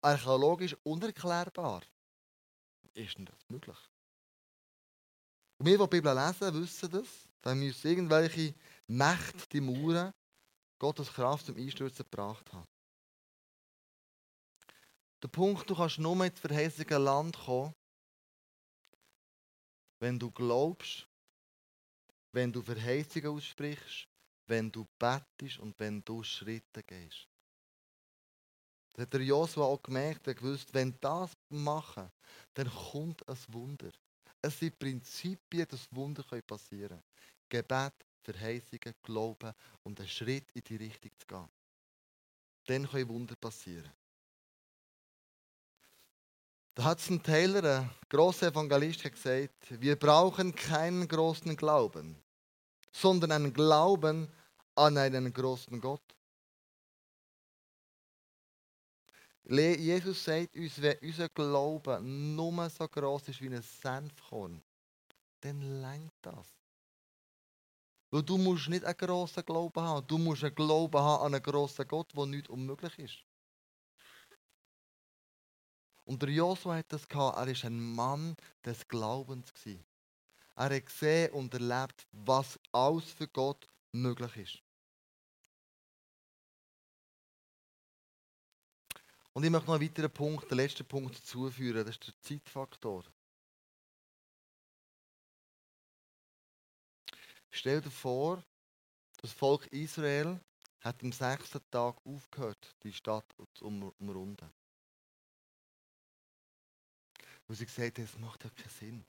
Archäologisch 0.00 0.76
unerklärbar. 0.82 1.82
Ist 2.94 3.18
denn 3.18 3.26
das 3.26 3.48
möglich? 3.48 3.78
Und 5.58 5.66
wir, 5.66 5.76
die 5.76 5.84
die 5.84 5.88
Bibel 5.90 6.14
lesen, 6.14 6.54
wissen 6.54 6.90
das. 6.90 7.28
Dann 7.42 7.58
müssen 7.58 7.86
irgendwelche 7.86 8.54
Mächte 8.86 9.46
die 9.52 9.60
Mauern 9.60 10.14
Gottes 10.78 11.12
Kraft 11.12 11.46
zum 11.46 11.56
Einstürzen 11.56 12.04
gebracht 12.10 12.50
haben. 12.52 12.71
Der 15.22 15.28
Punkt, 15.28 15.70
du 15.70 15.76
kannst 15.76 15.98
nur 15.98 16.24
ins 16.24 16.40
verheißene 16.40 16.98
Land 16.98 17.38
kommen, 17.38 17.74
wenn 20.00 20.18
du 20.18 20.30
glaubst, 20.32 21.06
wenn 22.32 22.52
du 22.52 22.60
Verheißungen 22.60 23.36
aussprichst, 23.36 24.08
wenn 24.46 24.72
du 24.72 24.84
bettest 24.98 25.58
und 25.58 25.78
wenn 25.78 26.02
du 26.04 26.24
Schritte 26.24 26.82
gehst. 26.82 27.28
Das 28.94 29.04
hat 29.04 29.12
der 29.12 29.22
Josua 29.22 29.64
auch 29.64 29.82
gemerkt, 29.82 30.26
er 30.26 30.34
gewusst, 30.34 30.74
wenn 30.74 30.98
das 31.00 31.32
machen, 31.48 32.10
dann 32.54 32.68
kommt 32.68 33.26
ein 33.28 33.38
Wunder. 33.48 33.90
Es 34.42 34.58
sind 34.58 34.78
Prinzipien, 34.78 35.66
dass 35.68 35.86
Wunder 35.92 36.24
passieren 36.42 36.88
können. 36.88 37.02
Gebet, 37.48 37.94
Verheißungen, 38.22 38.94
Glauben 39.02 39.52
und 39.84 40.00
einen 40.00 40.08
Schritt 40.08 40.50
in 40.52 40.64
die 40.64 40.76
Richtung 40.76 41.12
zu 41.16 41.26
gehen. 41.26 41.48
Dann 42.66 42.88
können 42.88 43.08
Wunder 43.08 43.36
passieren. 43.36 43.90
Da 46.74 46.84
hat 46.84 47.10
ein 47.10 47.22
Taylor, 47.22 47.80
ein 47.80 47.90
großer 48.08 48.48
Evangelist, 48.48 49.02
gesagt, 49.02 49.80
wir 49.80 49.96
brauchen 49.96 50.54
keinen 50.54 51.06
großen 51.06 51.54
Glauben, 51.54 52.16
sondern 52.92 53.32
einen 53.32 53.52
Glauben 53.52 54.32
an 54.74 54.96
einen 54.96 55.32
großen 55.32 55.78
Gott. 55.80 56.00
Jesus 59.44 60.24
sagt 60.24 60.56
uns, 60.56 60.80
wenn 60.80 60.96
unser 61.02 61.28
Glaube 61.28 62.00
nur 62.00 62.70
so 62.70 62.88
groß 62.88 63.28
ist 63.28 63.40
wie 63.42 63.54
ein 63.54 63.60
Senfkorn, 63.60 64.62
dann 65.40 65.60
lenkt 65.82 66.14
das. 66.22 66.46
Weil 68.10 68.22
du 68.22 68.38
musst 68.38 68.68
nicht 68.68 68.84
einen 68.84 68.96
grossen 68.96 69.44
Glauben 69.44 69.82
haben, 69.82 70.06
du 70.06 70.16
musst 70.16 70.44
einen 70.44 70.54
Glauben 70.54 71.00
haben 71.00 71.26
an 71.26 71.34
einen 71.34 71.42
grossen 71.42 71.86
Gott, 71.86 72.10
wo 72.14 72.24
nichts 72.24 72.48
unmöglich 72.48 72.98
ist. 72.98 73.31
Und 76.04 76.20
der 76.22 76.30
Josua 76.30 76.76
hat 76.76 76.92
das 76.92 77.08
gehabt, 77.08 77.38
er 77.38 77.46
war 77.46 77.64
ein 77.64 77.94
Mann 77.94 78.36
des 78.64 78.86
Glaubens. 78.88 79.52
Er 80.54 80.70
hat 80.70 80.86
gesehen 80.86 81.32
und 81.32 81.54
erlebt, 81.54 82.06
was 82.12 82.58
alles 82.72 83.10
für 83.12 83.28
Gott 83.28 83.68
möglich 83.92 84.36
ist. 84.36 84.62
Und 89.34 89.44
ich 89.44 89.50
möchte 89.50 89.66
noch 89.68 89.74
einen 89.74 89.88
weiteren 89.88 90.12
Punkt, 90.12 90.50
den 90.50 90.58
letzten 90.58 90.84
Punkt 90.84 91.16
hinzufügen, 91.16 91.84
das 91.84 91.96
ist 91.96 92.06
der 92.06 92.20
Zeitfaktor. 92.20 93.04
Stell 97.50 97.80
dir 97.80 97.90
vor, 97.90 98.44
das 99.18 99.32
Volk 99.32 99.66
Israel 99.68 100.40
hat 100.80 101.02
am 101.02 101.12
sechsten 101.12 101.60
Tag 101.70 101.96
aufgehört, 102.04 102.74
die 102.82 102.92
Stadt 102.92 103.26
zu 103.54 103.66
umrunden. 103.66 104.52
Weil 107.48 107.56
sie 107.56 107.66
haben, 107.66 108.02
es 108.02 108.18
macht 108.18 108.44
ja 108.44 108.50
keinen 108.50 108.68
Sinn. 108.68 109.04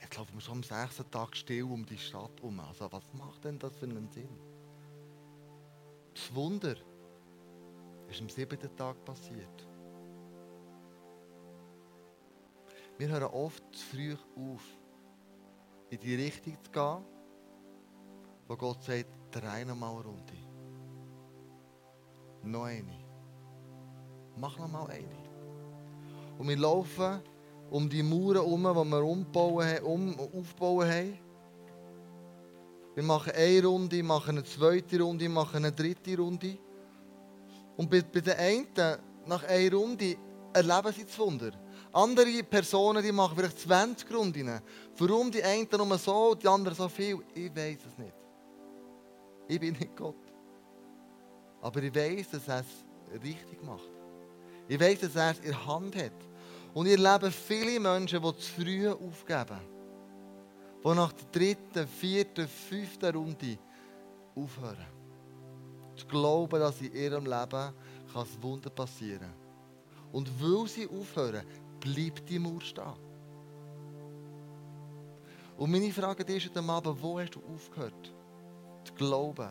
Jetzt 0.00 0.16
laufen 0.16 0.34
wir 0.34 0.40
schon 0.40 0.56
am 0.56 0.62
sechsten 0.62 1.10
Tag 1.10 1.34
still 1.34 1.64
um 1.64 1.86
die 1.86 1.98
Stadt 1.98 2.40
um. 2.42 2.60
Also 2.60 2.90
was 2.92 3.04
macht 3.14 3.44
denn 3.44 3.58
das 3.58 3.74
für 3.76 3.86
einen 3.86 4.10
Sinn? 4.10 4.28
Das 6.12 6.34
Wunder 6.34 6.76
ist 8.08 8.20
am 8.20 8.28
siebten 8.28 8.76
Tag 8.76 9.02
passiert. 9.04 9.66
Wir 12.98 13.08
hören 13.08 13.24
oft 13.24 13.62
zu 13.72 13.84
früh 13.86 14.16
auf, 14.36 14.62
in 15.90 15.98
die 15.98 16.14
Richtung 16.14 16.56
zu 16.62 16.70
gehen, 16.70 17.04
wo 18.46 18.56
Gott 18.56 18.82
sagt, 18.84 19.06
drei 19.32 19.64
nochmal 19.64 20.00
Runde. 20.02 20.34
Noch 22.42 22.64
eine. 22.64 23.04
Mach 24.36 24.58
nochmal 24.58 24.90
eine. 24.90 25.33
Und 26.38 26.48
wir 26.48 26.56
laufen 26.56 27.20
um 27.70 27.88
die 27.88 28.02
Mauern 28.02 28.36
herum, 28.36 28.62
die 28.62 28.90
wir 28.90 29.04
umbauen, 29.04 29.78
um, 29.82 30.18
aufbauen 30.18 30.88
haben. 30.88 31.18
Wir 32.94 33.02
machen 33.02 33.32
eine 33.34 33.66
Runde, 33.66 34.02
machen 34.02 34.36
eine 34.36 34.44
zweite 34.44 35.00
Runde, 35.00 35.28
machen 35.28 35.56
eine 35.56 35.72
dritte 35.72 36.16
Runde. 36.16 36.56
Und 37.76 37.90
bei, 37.90 38.02
bei 38.02 38.20
den 38.20 38.34
einen, 38.34 38.66
nach 39.26 39.42
einer 39.44 39.76
Runde, 39.76 40.16
erleben 40.52 40.92
sie 40.92 41.04
das 41.04 41.18
Wunder. 41.18 41.50
Andere 41.92 42.42
Personen 42.42 43.02
die 43.02 43.12
machen 43.12 43.36
vielleicht 43.36 43.60
20 43.60 44.12
Runden. 44.12 44.60
Warum 44.98 45.30
die 45.30 45.42
einen 45.42 45.68
nur 45.76 45.98
so, 45.98 46.34
die 46.34 46.48
anderen 46.48 46.76
so 46.76 46.88
viel? 46.88 47.18
Ich 47.34 47.54
weiß 47.54 47.78
es 47.86 47.98
nicht. 47.98 48.14
Ich 49.46 49.60
bin 49.60 49.74
nicht 49.74 49.96
Gott. 49.96 50.14
Aber 51.60 51.82
ich 51.82 51.94
weiß, 51.94 52.30
dass 52.30 52.48
er 52.48 52.60
es 52.60 53.22
richtig 53.22 53.62
macht. 53.62 53.90
Ich 54.68 54.80
weiß, 54.80 55.00
dass 55.00 55.16
er 55.16 55.32
es 55.32 55.38
in 55.38 55.50
der 55.50 55.66
Hand 55.66 55.96
hat. 55.96 56.12
Und 56.72 56.86
ich 56.86 56.98
erlebe 56.98 57.30
viele 57.30 57.78
Menschen, 57.78 58.22
die 58.22 58.36
zu 58.36 58.52
früh 58.52 58.88
aufgeben. 58.88 59.60
Die 60.84 60.88
nach 60.88 61.12
der 61.12 61.26
dritten, 61.32 61.86
vierten, 61.86 62.48
fünften 62.48 63.14
Runde 63.14 63.58
aufhören 64.34 64.94
zu 65.96 66.06
glauben, 66.06 66.60
dass 66.60 66.80
in 66.80 66.92
ihrem 66.92 67.24
Leben 67.24 67.72
ein 68.14 68.42
Wunder 68.42 68.70
passieren 68.70 69.20
kann. 69.20 69.34
Und 70.12 70.30
weil 70.40 70.68
sie 70.68 70.88
aufhören, 70.88 71.44
bleibt 71.80 72.28
die 72.28 72.38
Mauer 72.38 72.60
stehen. 72.60 72.92
Und 75.56 75.70
meine 75.70 75.92
Frage 75.92 76.24
ist 76.32 76.48
heute 76.48 76.68
Abend, 76.68 77.02
wo 77.02 77.18
hast 77.18 77.34
du 77.34 77.42
aufgehört, 77.52 78.12
zu 78.84 78.92
glauben, 78.94 79.50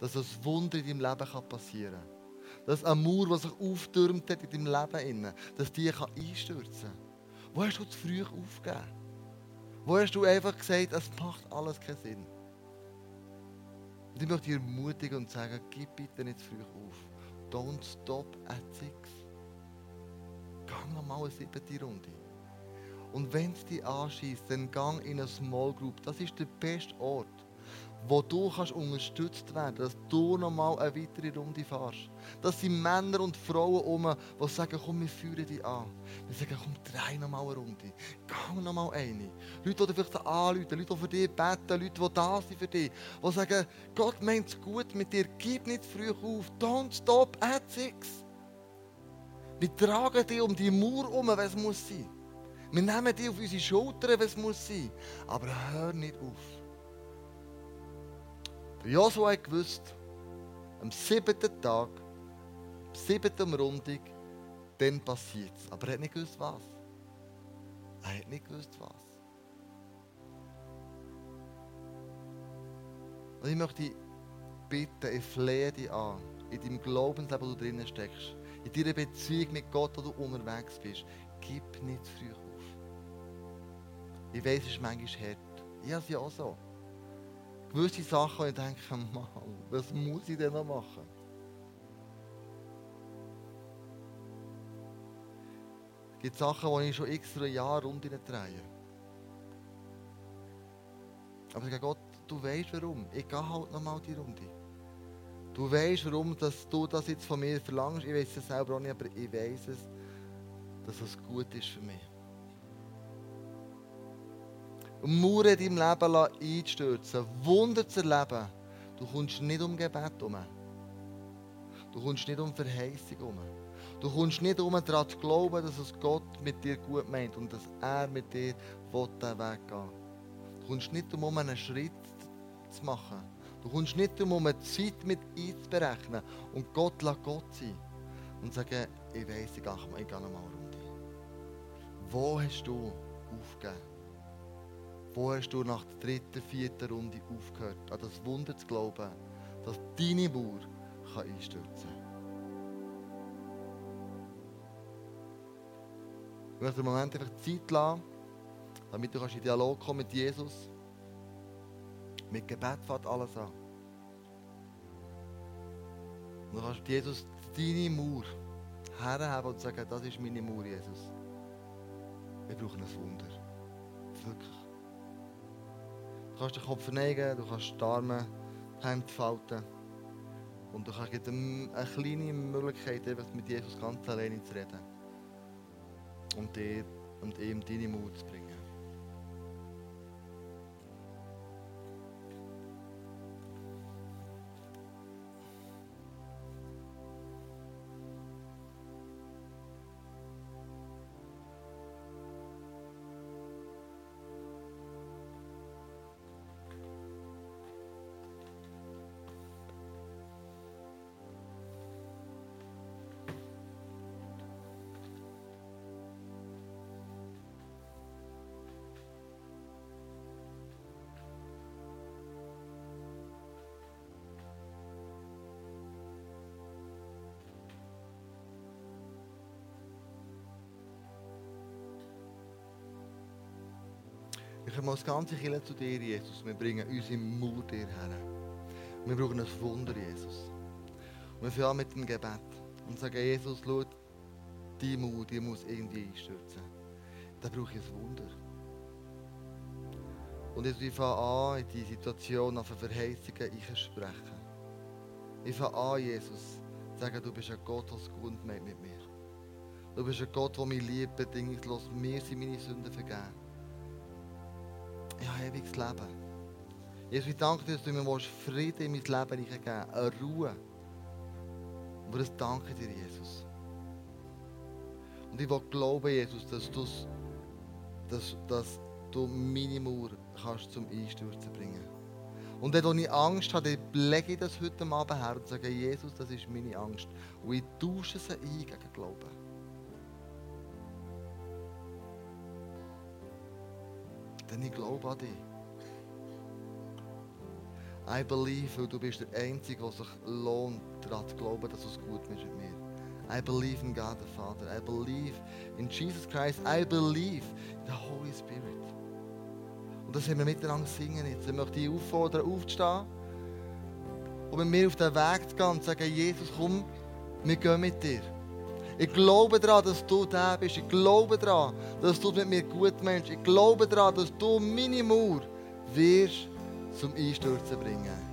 dass 0.00 0.16
ein 0.16 0.24
Wunder 0.42 0.78
in 0.78 0.86
deinem 0.86 1.00
Leben 1.00 1.48
passieren 1.48 1.94
kann? 1.94 2.11
Dass 2.66 2.84
eine 2.84 2.94
Mauer, 2.94 3.26
die 3.26 3.42
sich 3.42 3.52
auftürmt 3.60 4.30
hat 4.30 4.42
in 4.42 4.64
deinem 4.64 4.92
Leben, 4.92 5.32
dass 5.56 5.72
die 5.72 5.90
einstürzen 5.90 6.90
kann? 6.90 6.98
Wo 7.54 7.64
hast 7.64 7.78
du 7.78 7.84
zu 7.84 7.98
früh 7.98 8.22
aufgegeben? 8.22 9.02
Wo 9.84 9.98
hast 9.98 10.14
du 10.14 10.24
einfach 10.24 10.56
gesagt, 10.56 10.92
es 10.92 11.10
macht 11.20 11.52
alles 11.52 11.80
keinen 11.80 11.98
Sinn? 11.98 12.26
Und 14.14 14.22
ich 14.22 14.28
möchte 14.28 14.46
dich 14.46 14.54
ermutigen 14.54 15.18
und 15.18 15.30
sagen, 15.30 15.60
gib 15.70 15.94
bitte 15.96 16.24
nicht 16.24 16.38
zu 16.38 16.46
früh 16.46 16.62
auf. 16.62 17.08
Don't 17.50 17.82
stop 17.84 18.36
at 18.48 18.62
six. 18.74 19.10
Gang 20.66 20.94
nochmal 20.94 21.24
eine 21.24 21.30
siebte 21.30 21.84
Runde. 21.84 22.10
Und 23.12 23.32
wenn 23.32 23.52
es 23.52 23.64
dich 23.64 23.84
anschießt, 23.84 24.44
dann 24.48 24.70
gang 24.70 25.04
in 25.04 25.18
eine 25.18 25.28
Small 25.28 25.74
Group. 25.74 26.00
Das 26.02 26.18
ist 26.20 26.38
der 26.38 26.46
beste 26.60 26.98
Ort 26.98 27.41
wo 28.08 28.20
du 28.22 28.50
kannst 28.50 28.72
unterstützt 28.72 29.54
werden 29.54 29.76
dass 29.76 29.96
du 30.08 30.36
nochmal 30.36 30.78
eine 30.78 30.94
weitere 30.94 31.30
Runde 31.30 31.64
fährst. 31.64 32.10
Das 32.40 32.60
sind 32.60 32.80
Männer 32.82 33.20
und 33.20 33.36
Frauen 33.36 33.82
um, 33.82 34.14
die 34.40 34.48
sagen, 34.48 34.78
komm, 34.84 35.00
wir 35.00 35.08
führen 35.08 35.46
dich 35.46 35.64
an. 35.64 35.86
Wir 36.26 36.36
sagen, 36.36 36.56
komm, 36.62 36.74
drei 36.84 37.16
nochmal 37.16 37.46
eine 37.46 37.54
Runde. 37.56 37.92
Gang 38.26 38.62
nochmal 38.62 38.90
eine. 38.94 39.30
Leute, 39.64 39.86
die 39.86 39.94
vielleicht 39.94 40.26
anrufen, 40.26 40.78
Leute, 40.78 40.94
die 40.94 40.96
für 40.96 41.08
dich 41.08 41.30
beten, 41.30 41.80
Leute, 41.80 42.00
die 42.00 42.14
da 42.14 42.40
sind 42.42 42.58
für 42.58 42.68
dich, 42.68 42.90
die 43.24 43.32
sagen, 43.32 43.66
Gott 43.94 44.22
meint 44.22 44.48
es 44.48 44.60
gut 44.60 44.94
mit 44.94 45.12
dir, 45.12 45.24
gib 45.38 45.66
nicht 45.66 45.84
früh 45.84 46.10
auf, 46.10 46.50
don't 46.58 46.92
stop 46.92 47.36
at 47.40 47.68
six. 47.70 48.24
Wir 49.60 49.74
tragen 49.76 50.26
dich 50.26 50.40
um 50.40 50.56
die 50.56 50.70
Mauer 50.70 51.12
um, 51.12 51.28
wenn 51.28 51.38
es 51.38 51.56
muss 51.56 51.88
sein. 51.88 52.08
Wir 52.72 52.82
nehmen 52.82 53.14
die 53.14 53.28
auf 53.28 53.38
unsere 53.38 53.60
Schultern, 53.60 54.18
wenn 54.18 54.26
es 54.26 54.36
muss 54.36 54.66
sein. 54.66 54.90
Aber 55.28 55.46
hör 55.72 55.92
nicht 55.92 56.16
auf. 56.16 56.61
Der 58.84 58.90
Joshua 58.90 59.32
hat 59.32 59.44
gewusst, 59.44 59.94
am 60.80 60.90
siebten 60.90 61.60
Tag, 61.60 61.88
am 62.88 62.94
siebten 62.94 63.54
Rundung, 63.54 64.00
dann 64.78 65.00
passiert 65.00 65.52
es. 65.56 65.70
Aber 65.70 65.86
er 65.86 65.94
hat 65.94 66.00
nicht 66.00 66.14
gewusst, 66.14 66.38
was. 66.40 66.62
Er 68.02 68.18
hat 68.18 68.28
nicht 68.28 68.44
gewusst, 68.44 68.78
was. 68.80 69.12
Und 73.42 73.50
ich 73.50 73.56
möchte 73.56 73.82
dich 73.82 73.92
bitten, 74.68 75.16
ich 75.16 75.24
flehe 75.24 75.72
dich 75.72 75.90
an, 75.90 76.20
in 76.50 76.60
deinem 76.60 76.80
Glaubensleben, 76.80 77.46
wo 77.46 77.54
du 77.54 77.58
drinnen 77.58 77.86
steckst, 77.86 78.36
in 78.64 78.72
deiner 78.72 78.94
Beziehung 78.94 79.52
mit 79.52 79.70
Gott, 79.70 79.96
wo 79.96 80.02
du 80.02 80.10
unterwegs 80.10 80.78
bist, 80.80 81.04
gib 81.40 81.62
nicht 81.82 82.04
zu 82.04 82.12
früh 82.12 82.32
auf. 82.32 82.42
Ich 84.32 84.44
weiß, 84.44 84.60
es 84.60 84.68
ist 84.68 84.82
manchmal 84.82 85.28
hart. 85.28 85.38
Ich 85.84 85.92
habe 85.92 86.02
es 86.02 86.08
ja 86.08 86.18
auch 86.18 86.30
so. 86.30 86.56
Gewisse 87.72 88.02
Sachen, 88.02 88.38
wo 88.38 88.44
ich 88.44 88.54
denke, 88.54 88.80
Mann, 88.90 89.26
was 89.70 89.92
muss 89.94 90.28
ich 90.28 90.36
denn 90.36 90.52
noch 90.52 90.64
machen? 90.64 91.06
Es 96.12 96.18
gibt 96.18 96.36
Sachen, 96.36 96.70
die 96.78 96.90
ich 96.90 96.96
schon 96.96 97.08
extra 97.08 97.46
Jahre 97.46 97.86
rund 97.86 98.04
drehe. 98.04 98.62
Aber 101.54 101.64
ich 101.64 101.70
sage 101.70 101.80
Gott, 101.80 101.98
du 102.26 102.42
weißt 102.42 102.72
warum. 102.74 103.06
Ich 103.12 103.26
gehe 103.26 103.48
halt 103.48 103.72
nochmal 103.72 104.00
die 104.06 104.14
Runde. 104.14 104.42
Du 105.54 105.70
weißt, 105.70 106.04
warum 106.06 106.36
dass 106.36 106.68
du 106.68 106.86
das 106.86 107.08
jetzt 107.08 107.24
von 107.24 107.40
mir 107.40 107.60
verlangst. 107.60 108.06
Ich 108.06 108.14
weiß 108.14 108.36
es 108.36 108.48
selber 108.48 108.76
auch 108.76 108.80
nicht, 108.80 108.90
aber 108.90 109.06
ich 109.06 109.32
weiß 109.32 109.68
es, 109.68 109.78
dass 110.86 111.00
es 111.00 111.18
gut 111.26 111.52
ist 111.54 111.68
für 111.68 111.80
mich. 111.80 112.11
Mauern 115.04 115.58
in 115.58 115.76
deinem 115.76 116.12
Leben 116.12 116.58
einstürzen, 116.58 117.26
Wunder 117.42 117.86
zu 117.86 118.00
erleben. 118.00 118.46
Du 118.96 119.06
kommst 119.06 119.42
nicht 119.42 119.60
um 119.60 119.76
Gebet 119.76 120.12
herum. 120.18 120.36
Du 121.92 122.00
kommst 122.00 122.28
nicht 122.28 122.38
um 122.38 122.54
Verheißung 122.54 123.18
herum. 123.18 123.38
Du 124.00 124.10
kommst 124.10 124.40
nicht 124.42 124.60
um 124.60 124.72
daran 124.84 125.08
zu 125.08 125.18
glauben, 125.18 125.64
dass 125.64 125.78
es 125.78 125.92
Gott 126.00 126.42
mit 126.42 126.62
dir 126.62 126.76
gut 126.76 127.10
meint 127.10 127.36
und 127.36 127.52
dass 127.52 127.68
er 127.80 128.06
mit 128.08 128.32
dir 128.32 128.54
den 128.92 129.38
Weg 129.38 129.68
gehen 129.68 130.02
Du 130.60 130.68
kommst 130.68 130.92
nicht 130.92 131.12
um 131.12 131.38
einen 131.38 131.56
Schritt 131.56 131.92
zu 132.70 132.84
machen. 132.84 133.22
Du 133.62 133.68
kommst 133.68 133.96
nicht 133.96 134.20
um 134.20 134.32
eine 134.32 134.58
Zeit 134.60 135.04
mit 135.04 135.18
einzuberechnen 135.36 136.22
und 136.54 136.72
Gott 136.72 137.02
lässt 137.02 137.22
Gott 137.24 137.52
sein 137.52 137.76
und 138.40 138.54
sagen, 138.54 138.86
ich 139.12 139.26
weiss, 139.28 139.56
ich 139.56 139.62
gehe, 139.62 139.72
ich 139.98 140.06
gehe 140.06 140.20
nochmal 140.20 140.42
runter. 140.42 140.78
Wo 142.10 142.40
hast 142.40 142.64
du 142.66 142.92
aufgegeben? 143.40 143.92
Wo 145.14 145.32
hast 145.32 145.50
du 145.50 145.62
nach 145.62 145.84
der 145.84 145.98
dritten, 145.98 146.42
vierten 146.42 146.90
Runde 146.90 147.20
aufgehört, 147.36 147.90
an 147.90 147.98
das 148.00 148.24
Wunder 148.24 148.56
zu 148.56 148.66
glauben, 148.66 149.10
dass 149.64 149.78
deine 149.96 150.28
Mauer 150.28 150.60
kann 151.14 151.28
einstürzen 151.28 151.88
kann? 151.88 152.02
Ich 156.54 156.60
möchte 156.60 156.80
einen 156.80 156.88
Moment 156.88 157.14
einfach 157.14 157.36
Zeit 157.36 157.70
lassen, 157.70 158.02
damit 158.90 159.14
du 159.14 159.18
in 159.18 159.42
Dialog 159.42 159.80
kommen 159.80 159.98
mit 159.98 160.12
Jesus 160.12 160.70
mit 162.32 162.48
Gebet 162.48 162.78
fängt 162.86 163.06
alles 163.06 163.36
an. 163.36 163.52
Und 166.50 166.56
dann 166.56 166.64
kannst 166.64 166.88
Jesus 166.88 167.26
deine 167.56 167.90
Mauer 167.90 168.24
herhaben 168.98 169.48
und 169.48 169.60
sagen, 169.60 169.86
das 169.88 170.02
ist 170.02 170.18
meine 170.18 170.40
Mauer, 170.42 170.64
Jesus. 170.64 171.12
Wir 172.48 172.56
brauchen 172.56 172.80
ein 172.80 172.94
Wunder. 172.94 173.28
Wirklich. 174.24 174.61
Kannst 176.42 176.56
den 176.56 176.64
Kopf 176.64 176.82
verneigen, 176.82 177.36
du 177.36 177.46
kannst 177.46 177.72
die 177.80 177.84
Arme 177.84 178.26
die. 178.82 179.62
Und 180.72 180.88
du 180.88 180.92
hast 180.92 181.12
eine 181.28 181.86
kleine 181.86 182.32
Möglichkeit, 182.32 183.06
mit 183.32 183.48
Jesus 183.48 183.78
ganz 183.78 184.08
alleine 184.08 184.42
zu 184.42 184.52
reden. 184.52 184.80
Und, 186.36 186.56
dir, 186.56 186.84
und 187.20 187.38
ihm 187.38 187.60
deine 187.60 187.86
Mut 187.86 188.18
zu 188.18 188.26
bringen. 188.26 188.61
Wir 234.64 234.72
kommen 234.72 234.90
als 234.90 235.04
ganze 235.04 235.34
Kirche 235.34 235.62
zu 235.64 235.74
dir, 235.74 235.98
Jesus. 235.98 236.44
Wir 236.44 236.54
bringen 236.54 236.86
unsere 236.88 237.18
Mut 237.18 237.70
dir 237.70 237.78
her. 237.78 238.10
Wir 239.04 239.16
brauchen 239.16 239.40
ein 239.40 239.60
Wunder, 239.60 239.92
Jesus. 239.96 240.50
Und 241.40 241.42
wir 241.42 241.50
fangen 241.50 241.78
mit 241.78 241.92
dem 241.92 242.06
Gebet 242.06 242.40
und 242.86 242.96
sagen, 242.96 243.16
Jesus, 243.16 243.60
schau, 243.64 243.82
die 244.80 244.96
Mut, 244.96 245.30
die 245.30 245.40
muss 245.40 245.64
irgendwie 245.64 246.04
einstürzen. 246.04 246.62
Da 247.40 247.48
brauche 247.48 247.72
ich 247.72 247.80
ein 247.80 248.02
Wunder. 248.02 248.28
Und 250.54 250.64
Jesus, 250.64 250.82
ich 250.82 250.94
fange 250.94 251.16
an, 251.16 251.58
in 251.58 251.68
die 251.68 251.82
Situation 251.82 252.56
auf 252.56 252.68
Verheißungen 252.68 253.50
einzusprechen. 253.50 254.40
Ich 255.44 255.56
fange 255.56 255.76
an, 255.76 256.00
Jesus, 256.00 256.60
zu 256.94 257.00
sagen, 257.00 257.20
du 257.20 257.32
bist 257.32 257.50
ein 257.50 257.58
Gott, 257.64 257.90
der 257.90 257.96
es 257.96 258.08
gut 258.08 258.44
meint 258.46 258.64
mit 258.64 258.80
mir. 258.80 258.98
Du 259.96 260.04
bist 260.04 260.20
ein 260.22 260.28
Gott, 260.32 260.56
der 260.56 260.66
mich 260.66 260.86
liebt, 260.86 261.16
bedingungslos. 261.16 261.90
Mir 261.92 262.20
sind 262.20 262.38
meine 262.38 262.60
Sünden 262.60 262.92
vergeben 262.92 263.41
ich 265.22 265.28
habe 265.28 265.44
ewiges 265.46 265.76
Leben. 265.76 266.22
Jesus, 267.10 267.28
ich 267.28 267.36
danke 267.36 267.64
dir, 267.64 267.72
dass 267.74 267.84
du 267.84 267.92
mir 267.92 268.20
Frieden 268.20 268.82
in 268.82 268.92
mein 268.92 269.02
Leben 269.02 269.44
geben 269.44 269.90
eine 269.92 270.12
Ruhe. 270.20 270.56
Und 272.10 272.18
das 272.18 272.34
danke 272.36 272.74
dir, 272.74 272.88
Jesus. 272.88 273.46
Und 275.30 275.40
ich 275.40 275.48
will 275.48 275.60
glauben, 275.70 276.08
Jesus, 276.08 276.46
dass, 276.46 276.70
dass, 278.08 278.36
dass 278.48 278.80
du 279.10 279.26
meine 279.26 279.80
Mauer 279.80 280.10
kannst 280.42 280.72
zum 280.72 280.88
Einstürzen 280.90 281.52
bringen 281.52 281.84
Und 282.60 282.74
wenn 282.74 282.98
ich 282.98 283.10
Angst 283.10 283.54
habe, 283.54 283.78
lege 283.92 284.32
ich 284.32 284.38
das 284.38 284.60
heute 284.60 284.84
Abend 284.84 285.18
her 285.18 285.36
und 285.36 285.46
sage, 285.46 285.68
Jesus, 285.68 286.12
das 286.14 286.30
ist 286.30 286.48
meine 286.50 286.76
Angst. 286.76 287.08
Und 287.44 287.54
ich 287.54 287.62
tausche 287.78 288.18
sie 288.18 288.32
ein 288.32 288.58
gegen 288.58 288.92
Glauben. 288.92 289.41
Denn 294.52 294.62
ich 294.62 294.72
glaube 294.72 295.08
an 295.08 295.18
dich. 295.18 295.28
I 298.06 298.22
believe, 298.22 298.68
weil 298.76 298.86
du 298.86 298.98
bist 298.98 299.20
der 299.20 299.40
Einzige, 299.40 299.80
der 299.80 299.92
sich 299.92 300.08
lohnt, 300.26 300.80
daran 301.00 301.26
zu 301.26 301.36
glauben, 301.36 301.68
dass 301.70 301.84
es 301.84 301.98
gut 302.00 302.20
ist 302.24 302.44
mit 302.44 302.56
mir. 302.58 303.34
I 303.34 303.40
believe 303.40 303.82
in 303.82 303.94
God 303.94 304.18
the 304.20 304.28
Father. 304.36 304.76
I 304.76 304.80
believe 304.80 305.34
in 305.78 305.88
Jesus 305.88 306.28
Christ. 306.28 306.60
I 306.66 306.84
believe 306.84 307.44
in 307.70 307.86
the 307.86 307.92
Holy 307.92 308.32
Spirit. 308.32 308.62
Und 310.06 310.14
das 310.14 310.28
haben 310.28 310.38
wir 310.38 310.44
miteinander 310.44 310.86
singen 310.86 311.24
jetzt. 311.26 311.48
Ich 311.48 311.54
möchte 311.54 311.72
dich 311.72 311.88
auffordern, 311.88 312.42
aufzustehen 312.42 313.06
und 314.50 314.58
mit 314.58 314.68
mir 314.68 314.86
auf 314.88 314.96
den 314.96 315.14
Weg 315.14 315.48
zu 315.48 315.56
gehen 315.56 315.66
und 315.70 315.82
zu 315.82 315.90
sagen, 315.90 316.12
Jesus, 316.12 316.52
komm, 316.58 316.84
wir 317.44 317.56
gehen 317.56 317.80
mit 317.80 318.02
dir. 318.02 318.20
Ich 318.98 319.12
glaube 319.12 319.58
daran, 319.58 319.84
dass 319.84 320.04
du 320.06 320.24
da 320.24 320.56
bist. 320.56 320.76
Ich 320.76 320.88
glaube 320.88 321.38
daran, 321.38 321.74
dass 322.00 322.20
du 322.20 322.30
mit 322.32 322.48
mir 322.48 322.62
gut 322.62 323.02
meinst. 323.02 323.30
Ich 323.30 323.42
glaube 323.42 323.86
daran, 323.86 324.14
dass 324.14 324.32
du 324.38 324.58
meine 324.58 325.02
Mauer 325.02 325.40
wirst 325.94 326.48
zum 326.98 327.14
Einstürzen 327.14 327.78
bringen. 327.78 328.31